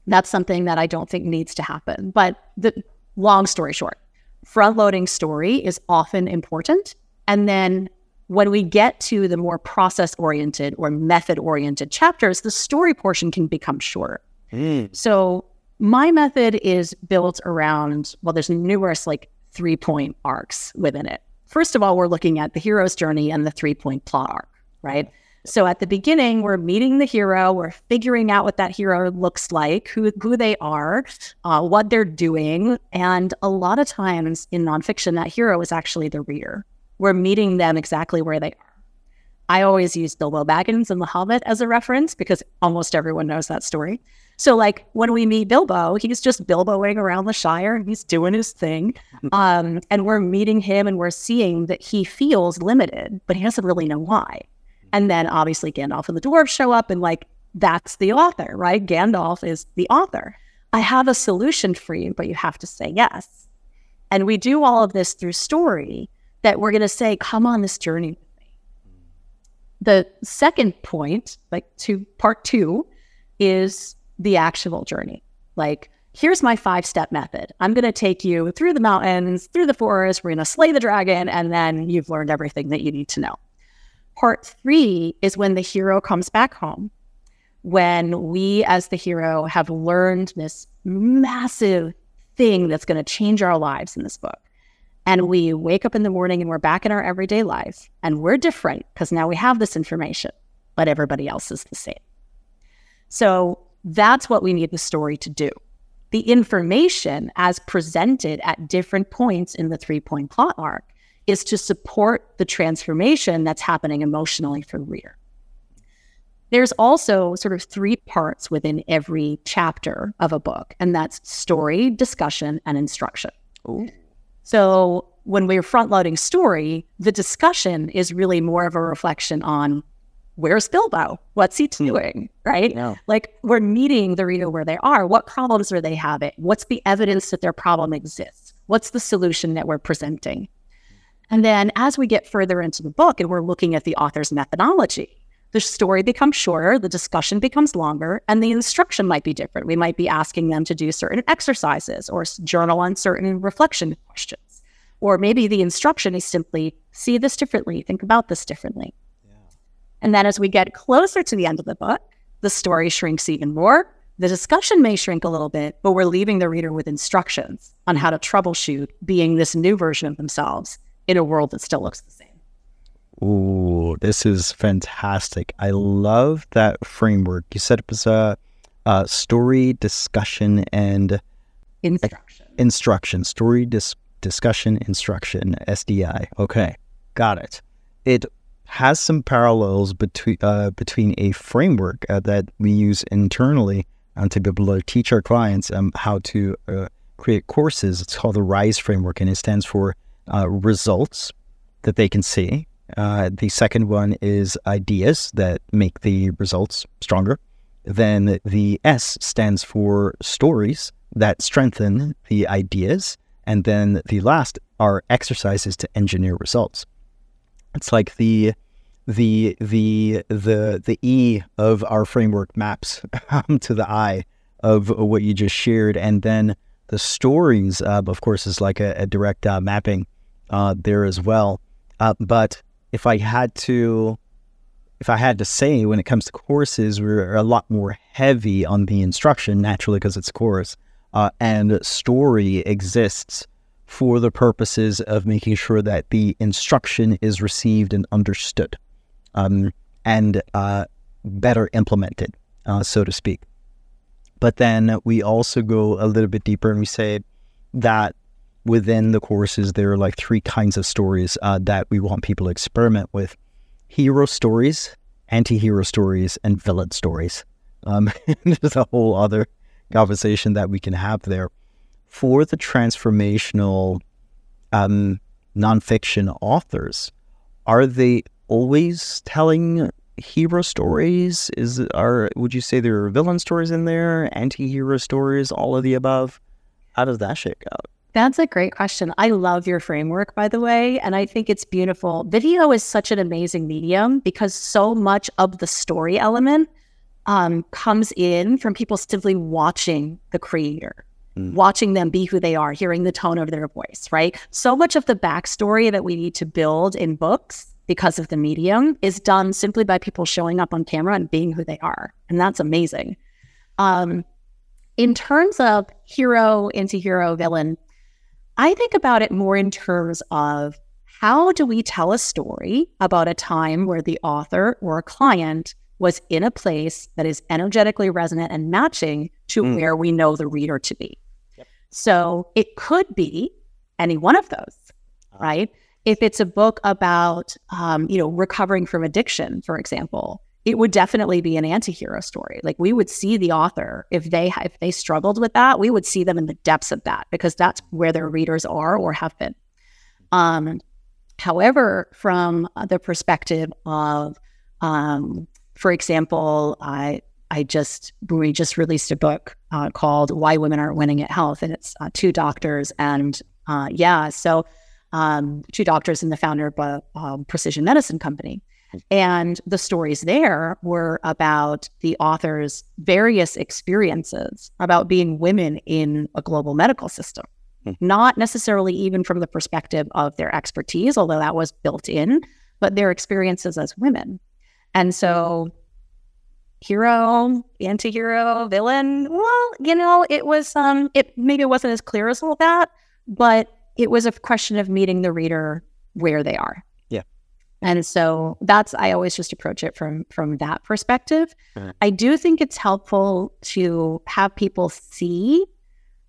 [0.06, 2.10] that's something that I don't think needs to happen.
[2.10, 2.74] But the
[3.16, 3.98] long story short,
[4.44, 6.94] front loading story is often important.
[7.26, 7.88] And then
[8.28, 13.30] when we get to the more process oriented or method oriented chapters, the story portion
[13.30, 14.20] can become shorter.
[14.52, 14.94] Mm.
[14.94, 15.44] So
[15.78, 21.22] my method is built around, well, there's numerous like three point arcs within it.
[21.46, 24.48] First of all, we're looking at the hero's journey and the three point plot arc,
[24.82, 25.10] right?
[25.44, 29.52] So at the beginning, we're meeting the hero, we're figuring out what that hero looks
[29.52, 31.04] like, who, who they are,
[31.44, 32.78] uh, what they're doing.
[32.92, 36.64] And a lot of times in nonfiction, that hero is actually the reader.
[36.98, 38.72] We're meeting them exactly where they are.
[39.48, 43.46] I always use Bilbo Baggins and The Hobbit as a reference because almost everyone knows
[43.46, 44.00] that story.
[44.38, 48.34] So, like when we meet Bilbo, he's just Bilboing around the Shire and he's doing
[48.34, 48.94] his thing.
[49.32, 53.64] Um, and we're meeting him and we're seeing that he feels limited, but he doesn't
[53.64, 54.42] really know why.
[54.92, 58.84] And then obviously Gandalf and the dwarves show up, and like that's the author, right?
[58.84, 60.36] Gandalf is the author.
[60.72, 63.48] I have a solution for you, but you have to say yes.
[64.10, 66.08] And we do all of this through story
[66.42, 68.52] that we're going to say, come on this journey with me.
[69.80, 72.86] The second point, like to part two,
[73.38, 75.22] is the actual journey.
[75.56, 77.52] Like, here's my five step method.
[77.60, 80.24] I'm going to take you through the mountains, through the forest.
[80.24, 83.20] We're going to slay the dragon, and then you've learned everything that you need to
[83.20, 83.36] know.
[84.16, 86.90] Part three is when the hero comes back home,
[87.62, 91.92] when we, as the hero, have learned this massive
[92.36, 94.38] thing that's going to change our lives in this book.
[95.04, 98.20] And we wake up in the morning and we're back in our everyday life and
[98.20, 100.32] we're different because now we have this information,
[100.74, 101.94] but everybody else is the same.
[103.08, 105.50] So that's what we need the story to do.
[106.10, 110.84] The information, as presented at different points in the three point plot arc,
[111.26, 115.16] is to support the transformation that's happening emotionally for the reader.
[116.50, 121.90] There's also sort of three parts within every chapter of a book, and that's story,
[121.90, 123.32] discussion, and instruction.
[123.68, 123.88] Ooh.
[124.44, 129.82] So when we're front loading story, the discussion is really more of a reflection on
[130.36, 131.18] where's Bilbo?
[131.34, 131.86] What's he hmm.
[131.86, 132.30] doing?
[132.44, 132.74] Right?
[133.06, 135.06] Like we're meeting the reader where they are.
[135.06, 136.32] What problems are they having?
[136.36, 138.54] What's the evidence that their problem exists?
[138.66, 140.48] What's the solution that we're presenting?
[141.30, 144.32] And then as we get further into the book and we're looking at the author's
[144.32, 145.16] methodology,
[145.52, 149.66] the story becomes shorter, the discussion becomes longer, and the instruction might be different.
[149.66, 154.62] We might be asking them to do certain exercises or journal on certain reflection questions.
[155.00, 158.94] Or maybe the instruction is simply see this differently, think about this differently.
[160.02, 162.00] And then as we get closer to the end of the book,
[162.40, 163.92] the story shrinks even more.
[164.18, 167.96] The discussion may shrink a little bit, but we're leaving the reader with instructions on
[167.96, 172.00] how to troubleshoot being this new version of themselves in a world that still looks
[172.00, 172.28] the same.
[173.22, 175.54] Ooh, this is fantastic.
[175.58, 177.44] I love that framework.
[177.52, 178.36] You set up as a,
[178.84, 181.20] a story, discussion, and
[181.82, 182.46] instruction.
[182.58, 186.26] Instruction, story, dis- discussion, instruction, SDI.
[186.38, 186.76] Okay,
[187.14, 187.62] got it.
[188.04, 188.24] It
[188.66, 194.40] has some parallels between uh, between a framework uh, that we use internally um, to
[194.40, 198.00] be able to teach our clients um, how to uh, create courses.
[198.00, 199.94] It's called the RISE framework, and it stands for
[200.32, 201.32] uh, results
[201.82, 207.38] that they can see uh, the second one is ideas that make the results stronger.
[207.84, 213.16] Then the S stands for stories that strengthen the ideas.
[213.44, 216.84] And then the last are exercises to engineer results.
[217.76, 218.54] It's like the
[219.06, 223.02] the the the the E of our framework maps
[223.60, 224.24] to the I
[224.60, 226.56] of what you just shared, and then
[226.88, 230.06] the stories, uh, of course, is like a, a direct uh, mapping
[230.50, 231.60] uh, there as well.
[232.00, 232.60] Uh, but
[232.92, 234.18] if I had to
[234.98, 238.64] if I had to say when it comes to courses, we're a lot more heavy
[238.64, 240.76] on the instruction naturally because it's course,
[241.12, 243.46] uh, and story exists
[243.86, 248.76] for the purposes of making sure that the instruction is received and understood,
[249.34, 249.72] um,
[250.04, 250.84] and uh,
[251.24, 252.34] better implemented,
[252.66, 253.40] uh, so to speak.
[254.40, 257.20] But then we also go a little bit deeper and we say
[257.74, 258.14] that
[258.64, 262.46] within the courses, there are like three kinds of stories uh, that we want people
[262.46, 263.36] to experiment with
[263.88, 264.94] hero stories,
[265.28, 267.44] anti hero stories, and villain stories.
[267.84, 268.10] Um,
[268.44, 269.46] there's a whole other
[269.92, 271.48] conversation that we can have there.
[272.16, 274.00] For the transformational
[274.72, 275.20] um,
[275.54, 277.12] nonfiction authors,
[277.66, 281.50] are they always telling hero stories?
[281.58, 285.82] Is are would you say there are villain stories in there, anti-hero stories, all of
[285.82, 286.40] the above?
[286.94, 287.84] How does that shake out?
[288.14, 289.12] That's a great question.
[289.18, 290.98] I love your framework, by the way.
[291.00, 292.24] And I think it's beautiful.
[292.24, 296.70] Video is such an amazing medium because so much of the story element
[297.26, 301.04] um, comes in from people simply watching the creator,
[301.36, 301.52] mm.
[301.54, 304.36] watching them be who they are, hearing the tone of their voice, right?
[304.50, 308.36] So much of the backstory that we need to build in books because of the
[308.36, 312.12] medium is done simply by people showing up on camera and being who they are.
[312.28, 313.16] And that's amazing.
[313.78, 314.24] Um,
[314.96, 317.76] in terms of hero, anti hero, villain,
[318.56, 323.28] I think about it more in terms of how do we tell a story about
[323.28, 328.10] a time where the author or a client was in a place that is energetically
[328.10, 329.76] resonant and matching to mm.
[329.76, 331.16] where we know the reader to be.
[331.96, 333.50] So it could be
[333.98, 334.76] any one of those,
[335.32, 335.70] uh right?
[336.04, 340.90] If it's a book about, um, you know, recovering from addiction, for example, it would
[340.90, 342.60] definitely be an anti-hero story.
[342.62, 346.04] Like we would see the author if they if they struggled with that we would
[346.04, 349.36] see them in the depths of that because that's where their readers are or have
[349.38, 349.54] been.
[350.32, 350.82] Um,
[351.38, 354.36] however from the perspective of
[354.82, 360.78] um, for example i i just we just released a book uh, called why women
[360.78, 364.64] aren't winning at health and it's uh, two doctors and uh, yeah so
[365.12, 368.60] um, two doctors and the founder of a um, precision medicine company
[369.10, 376.42] and the stories there were about the author's various experiences about being women in a
[376.42, 377.44] global medical system,
[377.84, 377.92] hmm.
[378.00, 382.40] not necessarily even from the perspective of their expertise, although that was built in,
[382.80, 384.38] but their experiences as women.
[384.94, 385.70] And so,
[386.80, 392.00] hero, anti hero, villain, well, you know, it was, um, it maybe it wasn't as
[392.00, 392.90] clear as all that,
[393.26, 395.82] but it was a question of meeting the reader
[396.14, 396.84] where they are.
[397.08, 397.22] Yeah.
[397.82, 401.54] And so that's I always just approach it from from that perspective.
[401.76, 401.90] Mm-hmm.
[402.02, 405.64] I do think it's helpful to have people see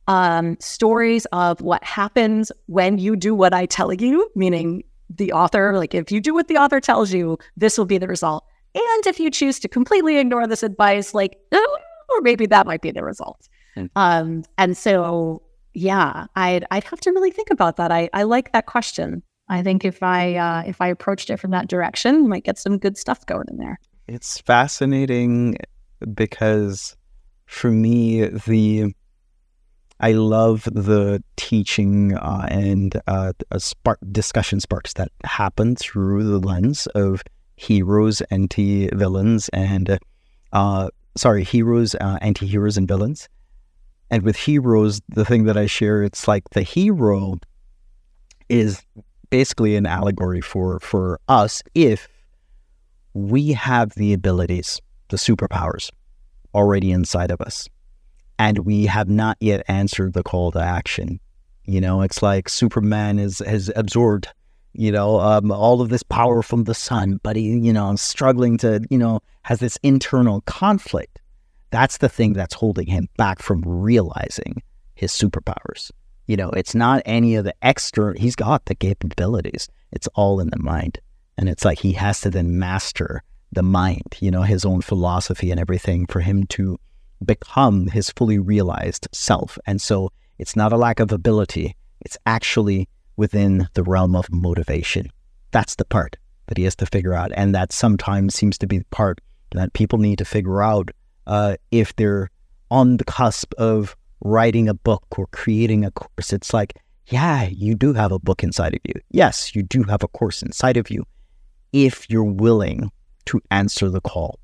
[0.07, 5.77] um, stories of what happens when you do what I tell you, meaning the author.
[5.77, 8.45] Like if you do what the author tells you, this will be the result.
[8.77, 11.77] And if you choose to completely ignore this advice, like oh,
[12.09, 13.47] or maybe that might be the result.
[13.75, 13.87] Mm-hmm.
[13.95, 15.41] Um, and so
[15.73, 17.91] yeah, I'd I'd have to really think about that.
[17.91, 19.23] I I like that question.
[19.49, 22.77] I think if I uh, if I approached it from that direction, might get some
[22.77, 23.79] good stuff going in there.
[24.07, 25.57] It's fascinating
[26.13, 26.95] because
[27.45, 28.93] for me, the
[29.99, 36.87] I love the teaching uh, and uh, spark discussion sparks that happen through the lens
[36.87, 37.23] of
[37.57, 39.99] heroes, anti villains, and
[40.53, 43.27] uh, sorry, heroes, uh, anti heroes, and villains.
[44.09, 47.39] And with heroes, the thing that I share, it's like the hero
[48.47, 48.81] is
[49.29, 52.07] basically an allegory for for us if
[53.13, 54.79] we have the abilities,
[55.09, 55.89] the superpowers
[56.53, 57.67] already inside of us,
[58.39, 61.19] and we have not yet answered the call to action.
[61.65, 64.29] You know, it's like Superman is has absorbed,
[64.77, 68.57] you know, um, all of this power from the sun, but he, you know, struggling
[68.59, 71.19] to, you know, has this internal conflict.
[71.71, 74.61] That's the thing that's holding him back from realizing
[74.95, 75.91] his superpowers.
[76.27, 79.67] You know, it's not any of the extra, he's got the capabilities.
[79.91, 80.99] It's all in the mind.
[81.37, 85.51] And it's like he has to then master the mind, you know, his own philosophy
[85.51, 86.79] and everything for him to
[87.23, 89.57] become his fully realized self.
[89.65, 92.87] And so it's not a lack of ability, it's actually
[93.17, 95.11] within the realm of motivation.
[95.51, 97.31] That's the part that he has to figure out.
[97.35, 99.19] And that sometimes seems to be the part
[99.51, 100.91] that people need to figure out
[101.25, 102.29] uh, if they're
[102.71, 106.33] on the cusp of writing a book or creating a course.
[106.33, 106.73] It's like,
[107.07, 108.93] yeah, you do have a book inside of you.
[109.11, 111.05] Yes, you do have a course inside of you
[111.73, 112.91] if you're willing
[113.25, 114.39] to answer the call.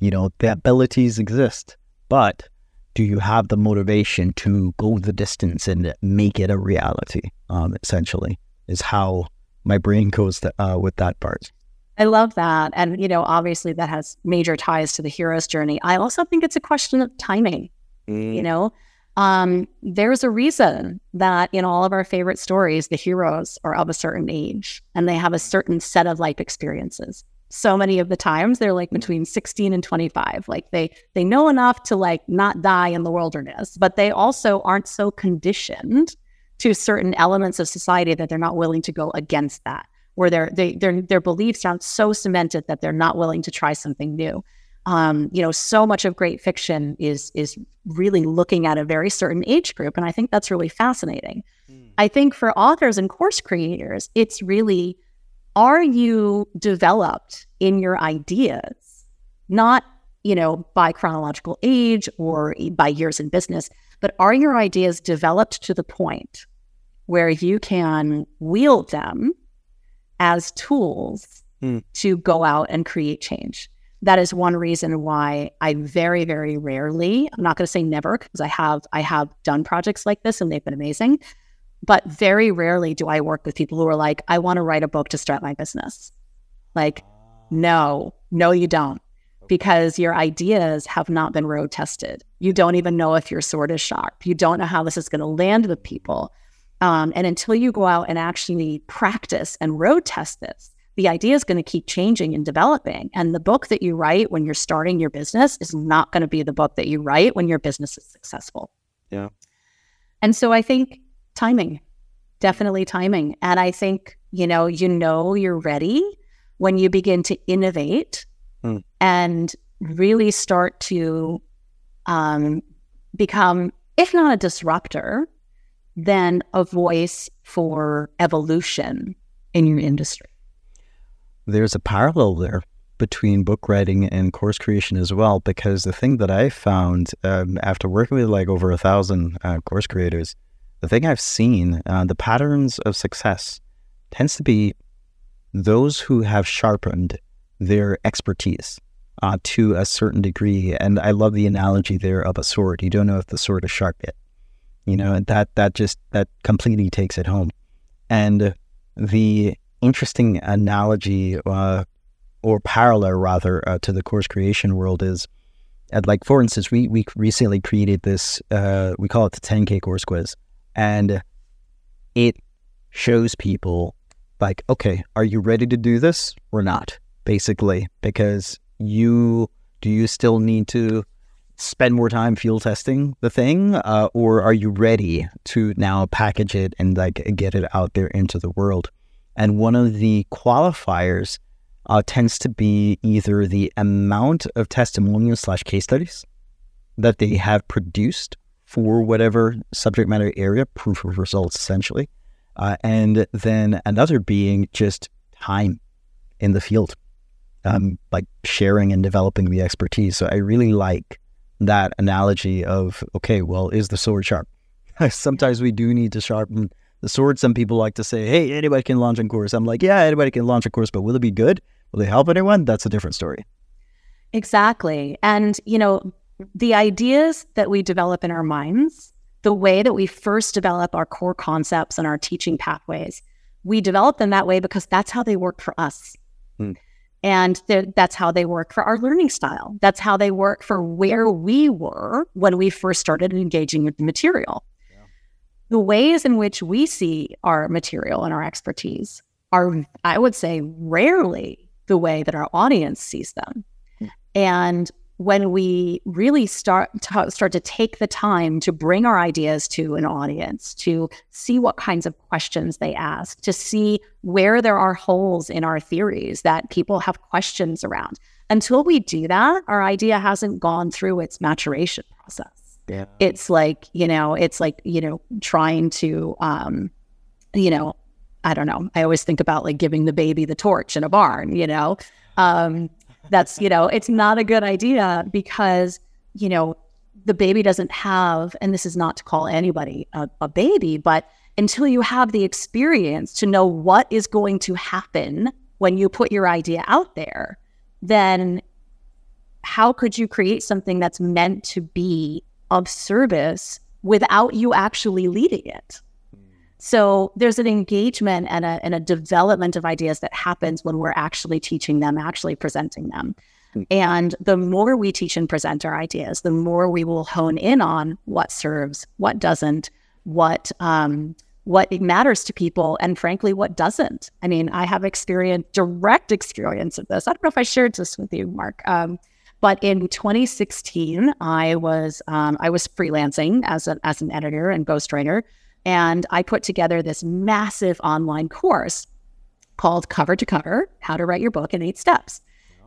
[0.00, 1.76] You know, the abilities exist,
[2.08, 2.48] but
[2.94, 7.22] do you have the motivation to go the distance and make it a reality?
[7.50, 8.38] Um, essentially,
[8.68, 9.26] is how
[9.64, 11.52] my brain goes to, uh, with that part.
[11.98, 12.72] I love that.
[12.74, 15.80] And, you know, obviously that has major ties to the hero's journey.
[15.82, 17.70] I also think it's a question of timing.
[18.08, 18.34] Mm.
[18.34, 18.72] You know,
[19.16, 23.88] um, there's a reason that in all of our favorite stories, the heroes are of
[23.88, 27.24] a certain age and they have a certain set of life experiences.
[27.54, 30.44] So many of the times they're like between 16 and 25.
[30.48, 34.60] Like they they know enough to like not die in the wilderness, but they also
[34.62, 36.16] aren't so conditioned
[36.58, 40.50] to certain elements of society that they're not willing to go against that, where their
[40.52, 44.42] they, their their beliefs aren't so cemented that they're not willing to try something new
[44.86, 49.10] um, you know, so much of great fiction is is really looking at a very
[49.10, 51.42] certain age group, and I think that's really fascinating.
[51.70, 51.90] Mm.
[51.96, 54.96] I think for authors and course creators, it's really
[55.56, 59.04] are you developed in your ideas,
[59.48, 59.84] not
[60.22, 65.62] you know by chronological age or by years in business, but are your ideas developed
[65.62, 66.46] to the point
[67.06, 69.32] where you can wield them
[70.20, 71.82] as tools mm.
[71.92, 73.68] to go out and create change?
[74.04, 78.18] that is one reason why I very, very rarely, I'm not going to say never
[78.18, 81.20] because I have I have done projects like this and they've been amazing,
[81.84, 84.82] but very rarely do I work with people who are like, I want to write
[84.82, 86.12] a book to start my business.
[86.74, 87.04] Like,
[87.50, 89.00] no, no, you don't.
[89.46, 92.24] Because your ideas have not been road tested.
[92.38, 94.24] You don't even know if your sword is sharp.
[94.24, 96.32] You don't know how this is going to land with people.
[96.80, 101.34] Um, and until you go out and actually practice and road test this, the idea
[101.34, 103.10] is going to keep changing and developing.
[103.14, 106.28] And the book that you write when you're starting your business is not going to
[106.28, 108.70] be the book that you write when your business is successful.
[109.10, 109.28] Yeah.
[110.22, 111.00] And so I think
[111.34, 111.80] timing,
[112.40, 113.36] definitely timing.
[113.42, 116.02] And I think, you know, you know you're ready
[116.58, 118.26] when you begin to innovate
[118.62, 118.82] mm.
[119.00, 121.40] and really start to
[122.06, 122.62] um,
[123.16, 125.28] become, if not a disruptor,
[125.96, 129.14] then a voice for evolution
[129.52, 130.28] in your industry
[131.46, 132.62] there's a parallel there
[132.98, 135.40] between book writing and course creation as well.
[135.40, 139.60] Because the thing that I found um, after working with like over a thousand uh,
[139.60, 140.34] course creators,
[140.80, 143.60] the thing I've seen, uh, the patterns of success
[144.10, 144.74] tends to be
[145.52, 147.18] those who have sharpened
[147.58, 148.80] their expertise
[149.22, 150.74] uh, to a certain degree.
[150.74, 152.82] And I love the analogy there of a sword.
[152.82, 154.14] You don't know if the sword is sharp yet.
[154.84, 157.50] You know, that that just that completely takes it home.
[158.10, 158.54] And
[158.96, 161.84] the interesting analogy uh,
[162.42, 165.26] or parallel rather uh, to the course creation world is
[166.06, 170.04] like for instance we we recently created this uh, we call it the 10k course
[170.04, 170.34] quiz
[170.74, 171.22] and
[172.14, 172.36] it
[172.90, 173.94] shows people
[174.40, 177.88] like okay are you ready to do this or not basically?
[178.00, 179.50] Because you
[179.80, 181.04] do you still need to
[181.56, 186.54] spend more time fuel testing the thing uh, or are you ready to now package
[186.54, 188.90] it and like get it out there into the world?
[189.36, 191.38] And one of the qualifiers
[191.86, 196.24] uh, tends to be either the amount of testimonials slash case studies
[196.96, 198.36] that they have produced
[198.74, 202.08] for whatever subject matter area, proof of results essentially.
[202.56, 205.08] Uh, and then another being just
[205.40, 205.78] time
[206.40, 206.96] in the field,
[207.64, 210.16] um, like sharing and developing the expertise.
[210.16, 211.20] So I really like
[211.60, 214.48] that analogy of okay, well, is the sword sharp?
[215.08, 216.68] Sometimes we do need to sharpen
[217.00, 219.52] the sword, some people like to say, hey, anybody can launch a course.
[219.52, 221.60] I'm like, yeah, anybody can launch a course, but will it be good?
[221.92, 222.64] Will it help anyone?
[222.64, 223.44] That's a different story.
[224.32, 225.16] Exactly.
[225.22, 226.12] And, you know,
[226.54, 231.06] the ideas that we develop in our minds, the way that we first develop our
[231.06, 233.22] core concepts and our teaching pathways,
[233.62, 236.16] we develop them that way because that's how they work for us.
[236.58, 236.72] Hmm.
[237.22, 237.62] And
[237.96, 239.76] that's how they work for our learning style.
[239.80, 244.04] That's how they work for where we were when we first started engaging with the
[244.04, 244.62] material
[245.70, 249.22] the ways in which we see our material and our expertise
[249.52, 253.64] are, I would say, rarely the way that our audience sees them.
[253.98, 254.06] Hmm.
[254.34, 259.68] And when we really start to, start to take the time to bring our ideas
[259.68, 264.78] to an audience, to see what kinds of questions they ask, to see where there
[264.78, 268.18] are holes in our theories that people have questions around.
[268.50, 272.78] Until we do that, our idea hasn't gone through its maturation process.
[272.88, 273.06] Yeah.
[273.20, 276.90] It's like, you know, it's like, you know, trying to um,
[277.54, 277.96] you know,
[278.42, 278.90] I don't know.
[278.94, 281.96] I always think about like giving the baby the torch in a barn, you know.
[282.36, 282.90] Um,
[283.30, 286.00] that's, you know, it's not a good idea because,
[286.34, 286.76] you know,
[287.24, 291.28] the baby doesn't have, and this is not to call anybody a, a baby, but
[291.56, 296.32] until you have the experience to know what is going to happen when you put
[296.32, 297.58] your idea out there,
[298.02, 298.60] then
[299.62, 305.64] how could you create something that's meant to be of service without you actually leading
[305.64, 306.00] it?
[306.84, 311.14] So there's an engagement and a, and a development of ideas that happens when we're
[311.16, 313.34] actually teaching them, actually presenting them.
[313.72, 313.82] Hmm.
[313.90, 317.80] And the more we teach and present our ideas, the more we will hone in
[317.80, 319.88] on what serves, what doesn't,
[320.24, 324.30] what um, what matters to people, and frankly, what doesn't.
[324.42, 327.26] I mean, I have experience, direct experience of this.
[327.26, 328.82] I don't know if I shared this with you, Mark.
[328.86, 329.18] Um,
[329.62, 334.86] but in 2016, I was um, I was freelancing as an as an editor and
[334.86, 335.44] ghostwriter
[335.84, 339.06] and I put together this massive online course
[339.76, 342.40] called Cover to Cover How to Write Your Book in Eight Steps.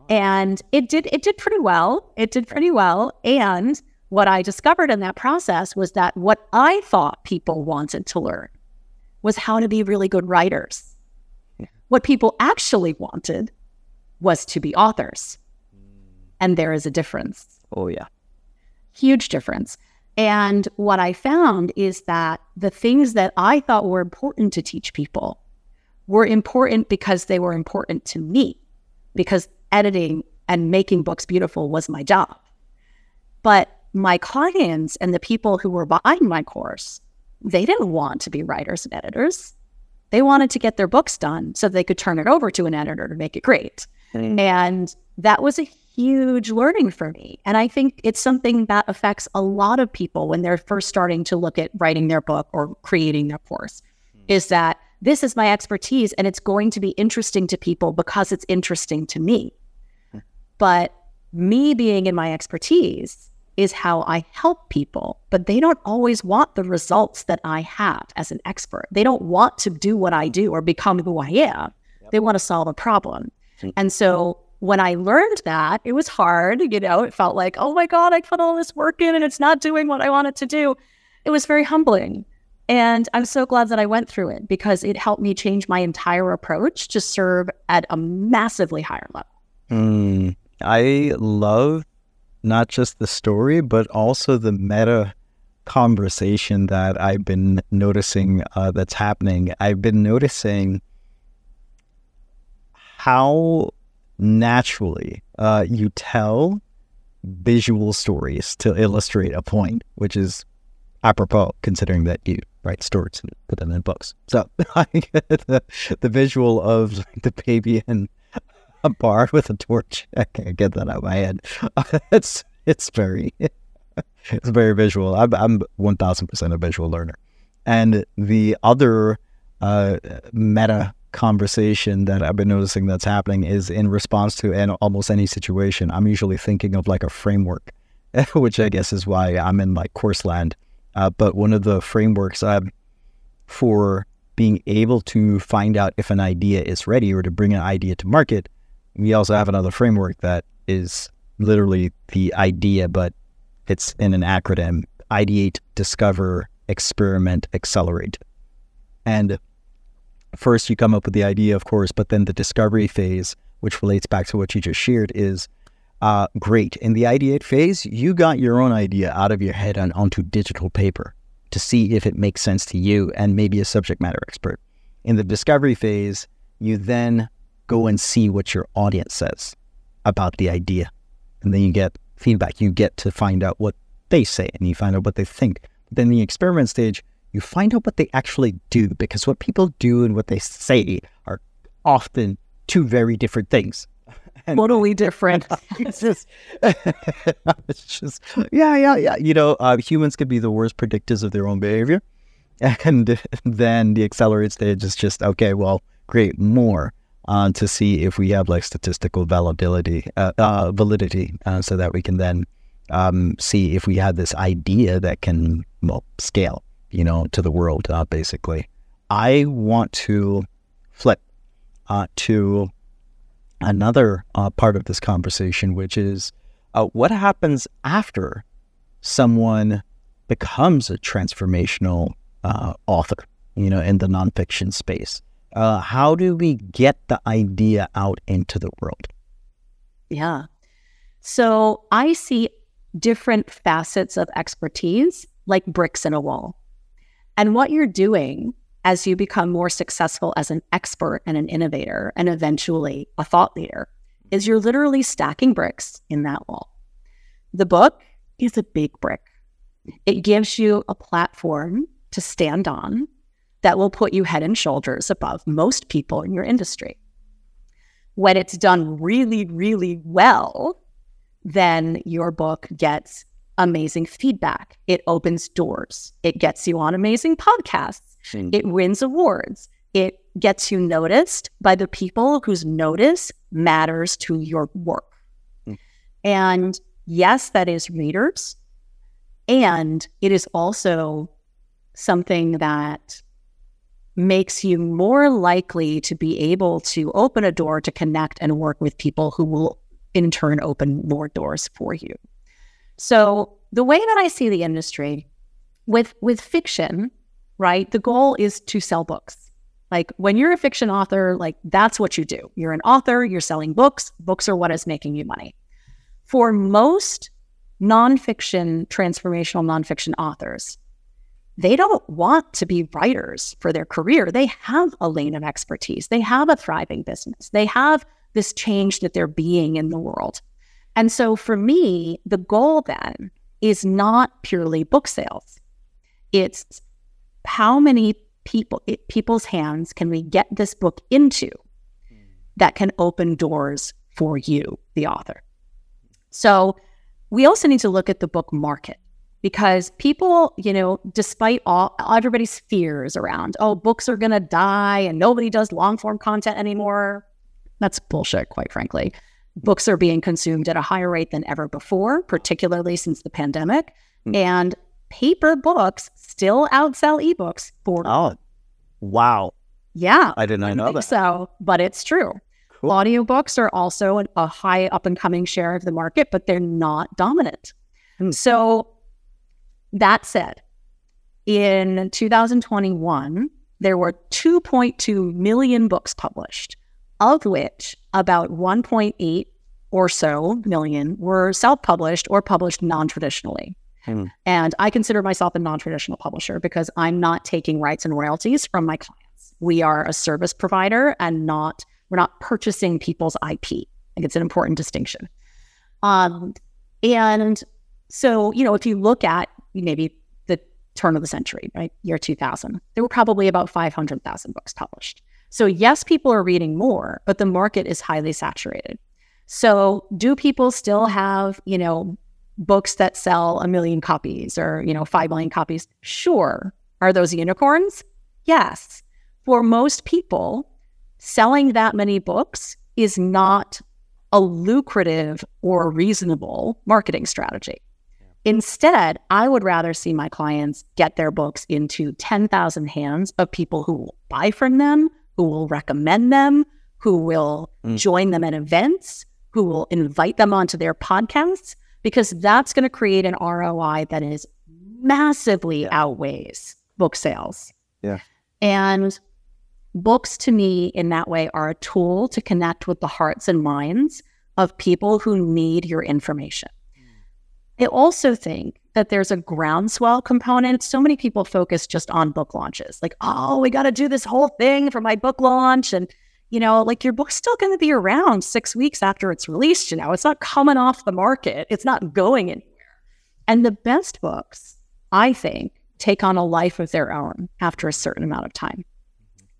[0.08, 2.12] And it did it did pretty well.
[2.16, 3.12] It did pretty well.
[3.24, 8.20] And what I discovered in that process was that what I thought people wanted to
[8.20, 8.48] learn
[9.22, 10.96] was how to be really good writers.
[11.88, 13.50] What people actually wanted
[14.20, 15.38] was to be authors.
[15.74, 15.80] Mm.
[16.40, 17.60] And there is a difference.
[17.74, 18.06] Oh, yeah.
[18.94, 19.78] Huge difference.
[20.18, 24.92] And what I found is that the things that I thought were important to teach
[24.92, 25.40] people
[26.08, 28.58] were important because they were important to me,
[29.14, 32.36] because editing and making books beautiful was my job.
[33.44, 37.00] But my clients and the people who were buying my course,
[37.40, 39.54] they didn't want to be writers and editors.
[40.10, 42.74] They wanted to get their books done so they could turn it over to an
[42.74, 43.86] editor to make it great.
[44.14, 44.38] Mm-hmm.
[44.40, 45.68] And that was a
[45.98, 47.40] huge learning for me.
[47.44, 51.24] And I think it's something that affects a lot of people when they're first starting
[51.24, 53.82] to look at writing their book or creating their course
[54.16, 54.20] mm.
[54.28, 58.30] is that this is my expertise and it's going to be interesting to people because
[58.30, 59.52] it's interesting to me.
[60.14, 60.22] Mm.
[60.58, 60.94] But
[61.32, 66.54] me being in my expertise is how I help people, but they don't always want
[66.54, 68.86] the results that I have as an expert.
[68.92, 71.72] They don't want to do what I do or become who I am.
[72.02, 72.10] Yep.
[72.12, 73.32] They want to solve a problem.
[73.76, 76.60] And so when I learned that, it was hard.
[76.60, 79.24] You know, it felt like, oh my God, I put all this work in and
[79.24, 80.76] it's not doing what I want it to do.
[81.24, 82.24] It was very humbling.
[82.68, 85.78] And I'm so glad that I went through it because it helped me change my
[85.78, 89.30] entire approach to serve at a massively higher level.
[89.70, 91.84] Mm, I love
[92.42, 95.14] not just the story, but also the meta
[95.64, 99.52] conversation that I've been noticing uh, that's happening.
[99.60, 100.82] I've been noticing
[102.96, 103.70] how
[104.18, 106.60] naturally uh, you tell
[107.24, 110.44] visual stories to illustrate a point, which is
[111.04, 114.14] apropos considering that you write stories and put them in books.
[114.28, 115.62] So the,
[116.00, 118.08] the visual of the baby in
[118.84, 121.40] a bar with a torch, I can't get that out of my head.
[122.12, 125.14] it's it's very it's very visual.
[125.14, 127.14] I'm I'm one thousand percent a visual learner,
[127.66, 129.18] and the other
[129.60, 129.98] uh,
[130.32, 135.26] meta conversation that I've been noticing that's happening is in response to an, almost any
[135.26, 135.90] situation.
[135.90, 137.72] I'm usually thinking of like a framework,
[138.34, 140.56] which I guess is why I'm in like course land.
[140.94, 142.70] Uh, but one of the frameworks um,
[143.46, 144.06] for
[144.36, 147.94] being able to find out if an idea is ready or to bring an idea
[147.96, 148.48] to market,
[148.96, 153.12] we also have another framework that is literally the idea, but
[153.68, 158.18] it's in an acronym ideate, discover, experiment, accelerate.
[159.06, 159.38] And
[160.36, 163.82] first you come up with the idea, of course, but then the discovery phase, which
[163.82, 165.48] relates back to what you just shared, is
[166.00, 166.76] uh, great.
[166.76, 170.22] In the ideate phase, you got your own idea out of your head and onto
[170.22, 171.14] digital paper
[171.50, 174.60] to see if it makes sense to you and maybe a subject matter expert.
[175.04, 176.28] In the discovery phase,
[176.60, 177.28] you then
[177.66, 179.56] go and see what your audience says
[180.04, 180.90] about the idea.
[181.42, 182.60] And then you get feedback.
[182.60, 183.74] You get to find out what
[184.08, 185.60] they say and you find out what they think.
[185.90, 187.02] Then the experiment stage,
[187.32, 191.00] you find out what they actually do because what people do and what they say
[191.26, 191.40] are
[191.84, 193.86] often two very different things.
[194.46, 195.46] And totally different.
[195.78, 196.26] it's just,
[196.62, 199.16] it's just, yeah, yeah, yeah.
[199.16, 202.00] You know, uh, humans can be the worst predictors of their own behavior.
[202.82, 206.94] And then the accelerate stage is just, okay, well, great, more
[207.28, 211.92] uh, to see if we have like statistical validity, uh, uh, validity, uh, so that
[211.92, 212.44] we can then
[212.90, 217.50] um, see if we have this idea that can well, scale, you know, to the
[217.50, 218.68] world, uh, basically.
[219.10, 220.44] I want to
[220.92, 221.20] flip
[221.88, 222.68] uh, to
[223.60, 224.24] another
[224.56, 226.32] part of this conversation, which is
[226.92, 228.44] what happens after
[229.00, 229.82] someone
[230.28, 232.12] becomes a transformational
[232.86, 233.16] author,
[233.56, 235.22] you know, in the nonfiction space
[235.54, 239.08] uh, how do we get the idea out into the world?
[240.10, 240.44] Yeah.
[241.20, 242.50] So I see
[242.98, 246.56] different facets of expertise like bricks in a wall.
[247.38, 248.52] And what you're doing
[248.84, 253.56] as you become more successful as an expert and an innovator and eventually a thought
[253.56, 253.88] leader
[254.32, 256.74] is you're literally stacking bricks in that wall.
[257.54, 258.02] The book
[258.40, 259.22] is a big brick.
[260.04, 263.06] It gives you a platform to stand on
[263.62, 266.98] that will put you head and shoulders above most people in your industry.
[268.16, 270.82] When it's done really, really well,
[271.44, 273.24] then your book gets
[273.58, 274.78] amazing feedback.
[274.86, 276.12] It opens doors.
[276.22, 278.16] It gets you on amazing podcasts.
[278.52, 279.68] It wins awards.
[279.94, 285.12] It gets you noticed by the people whose notice matters to your work.
[285.66, 285.78] Mm.
[286.24, 288.56] And yes, that is readers.
[289.48, 291.30] And it is also
[291.94, 293.22] something that
[294.14, 298.80] makes you more likely to be able to open a door to connect and work
[298.80, 299.78] with people who will
[300.14, 302.14] in turn open more doors for you.
[302.98, 305.28] So the way that I see the industry
[305.86, 307.10] with with fiction,
[307.56, 307.90] right?
[307.90, 309.50] The goal is to sell books.
[309.90, 312.50] Like when you're a fiction author, like that's what you do.
[312.56, 314.12] You're an author, you're selling books.
[314.20, 315.54] Books are what is making you money.
[316.24, 317.30] For most
[317.80, 320.76] nonfiction, transformational nonfiction authors,
[321.56, 324.30] they don't want to be writers for their career.
[324.30, 329.00] They have a lane of expertise, they have a thriving business, they have this change
[329.00, 330.42] that they're being in the world.
[330.98, 333.30] And so for me, the goal then
[333.60, 335.60] is not purely book sales.
[336.32, 336.82] It's
[337.44, 341.50] how many people it, people's hands can we get this book into
[342.56, 345.40] that can open doors for you, the author.
[346.30, 346.74] So
[347.30, 348.96] we also need to look at the book market
[349.40, 354.98] because people, you know, despite all everybody's fears around, oh, books are going to die
[354.98, 357.24] and nobody does long form content anymore.
[357.78, 359.12] That's bullshit, quite frankly.
[359.64, 363.92] Books are being consumed at a higher rate than ever before, particularly since the pandemic.
[364.26, 364.36] Mm.
[364.36, 364.74] And
[365.08, 368.02] paper books still outsell ebooks for.
[368.06, 368.34] Oh,
[369.00, 369.52] wow.
[369.94, 370.32] Yeah.
[370.36, 371.02] I did not know that.
[371.02, 372.32] So, but it's true.
[372.68, 372.90] Cool.
[372.90, 377.14] Audiobooks are also a high up and coming share of the market, but they're not
[377.16, 377.72] dominant.
[378.18, 378.30] Hmm.
[378.30, 378.88] So
[379.92, 380.62] that said,
[381.46, 383.50] in 2021,
[383.80, 386.76] there were 2.2 million books published,
[387.20, 389.46] of which about 1.8
[389.90, 393.74] or so million were self published or published non traditionally.
[394.04, 394.24] Hmm.
[394.46, 398.66] And I consider myself a non traditional publisher because I'm not taking rights and royalties
[398.66, 399.54] from my clients.
[399.60, 403.66] We are a service provider and not, we're not purchasing people's IP.
[403.72, 405.28] I think it's an important distinction.
[406.02, 406.54] Um,
[407.02, 407.62] and
[408.08, 410.14] so, you know, if you look at maybe
[410.46, 410.60] the
[410.94, 411.92] turn of the century, right?
[412.02, 412.80] Year 2000.
[412.94, 415.22] There were probably about 500,000 books published.
[415.50, 418.98] So, yes, people are reading more, but the market is highly saturated.
[419.46, 422.18] So, do people still have, you know,
[422.58, 425.88] books that sell a million copies or, you know, 5 million copies?
[426.02, 426.74] Sure.
[427.00, 428.04] Are those unicorns?
[428.44, 429.02] Yes.
[429.44, 430.68] For most people,
[431.18, 433.80] selling that many books is not
[434.32, 437.80] a lucrative or reasonable marketing strategy.
[438.44, 443.82] Instead, I would rather see my clients get their books into 10,000 hands of people
[443.82, 445.08] who will buy from them,
[445.38, 446.66] who will recommend them,
[446.96, 447.96] who will mm.
[447.96, 452.90] join them at events, who will invite them onto their podcasts, because that's going to
[452.90, 454.48] create an ROI that is
[455.00, 455.88] massively yeah.
[455.92, 457.72] outweighs book sales.
[458.02, 458.18] Yeah.
[458.60, 459.16] And
[459.94, 463.62] books to me in that way are a tool to connect with the hearts and
[463.62, 464.24] minds
[464.56, 466.68] of people who need your information.
[467.78, 470.82] I also think that there's a groundswell component.
[470.82, 474.24] So many people focus just on book launches, like, oh, we got to do this
[474.24, 475.92] whole thing for my book launch.
[475.92, 476.10] And,
[476.50, 479.92] you know, like your book's still going to be around six weeks after it's released.
[479.92, 482.66] You know, it's not coming off the market, it's not going anywhere.
[483.46, 484.76] And the best books,
[485.12, 488.84] I think, take on a life of their own after a certain amount of time.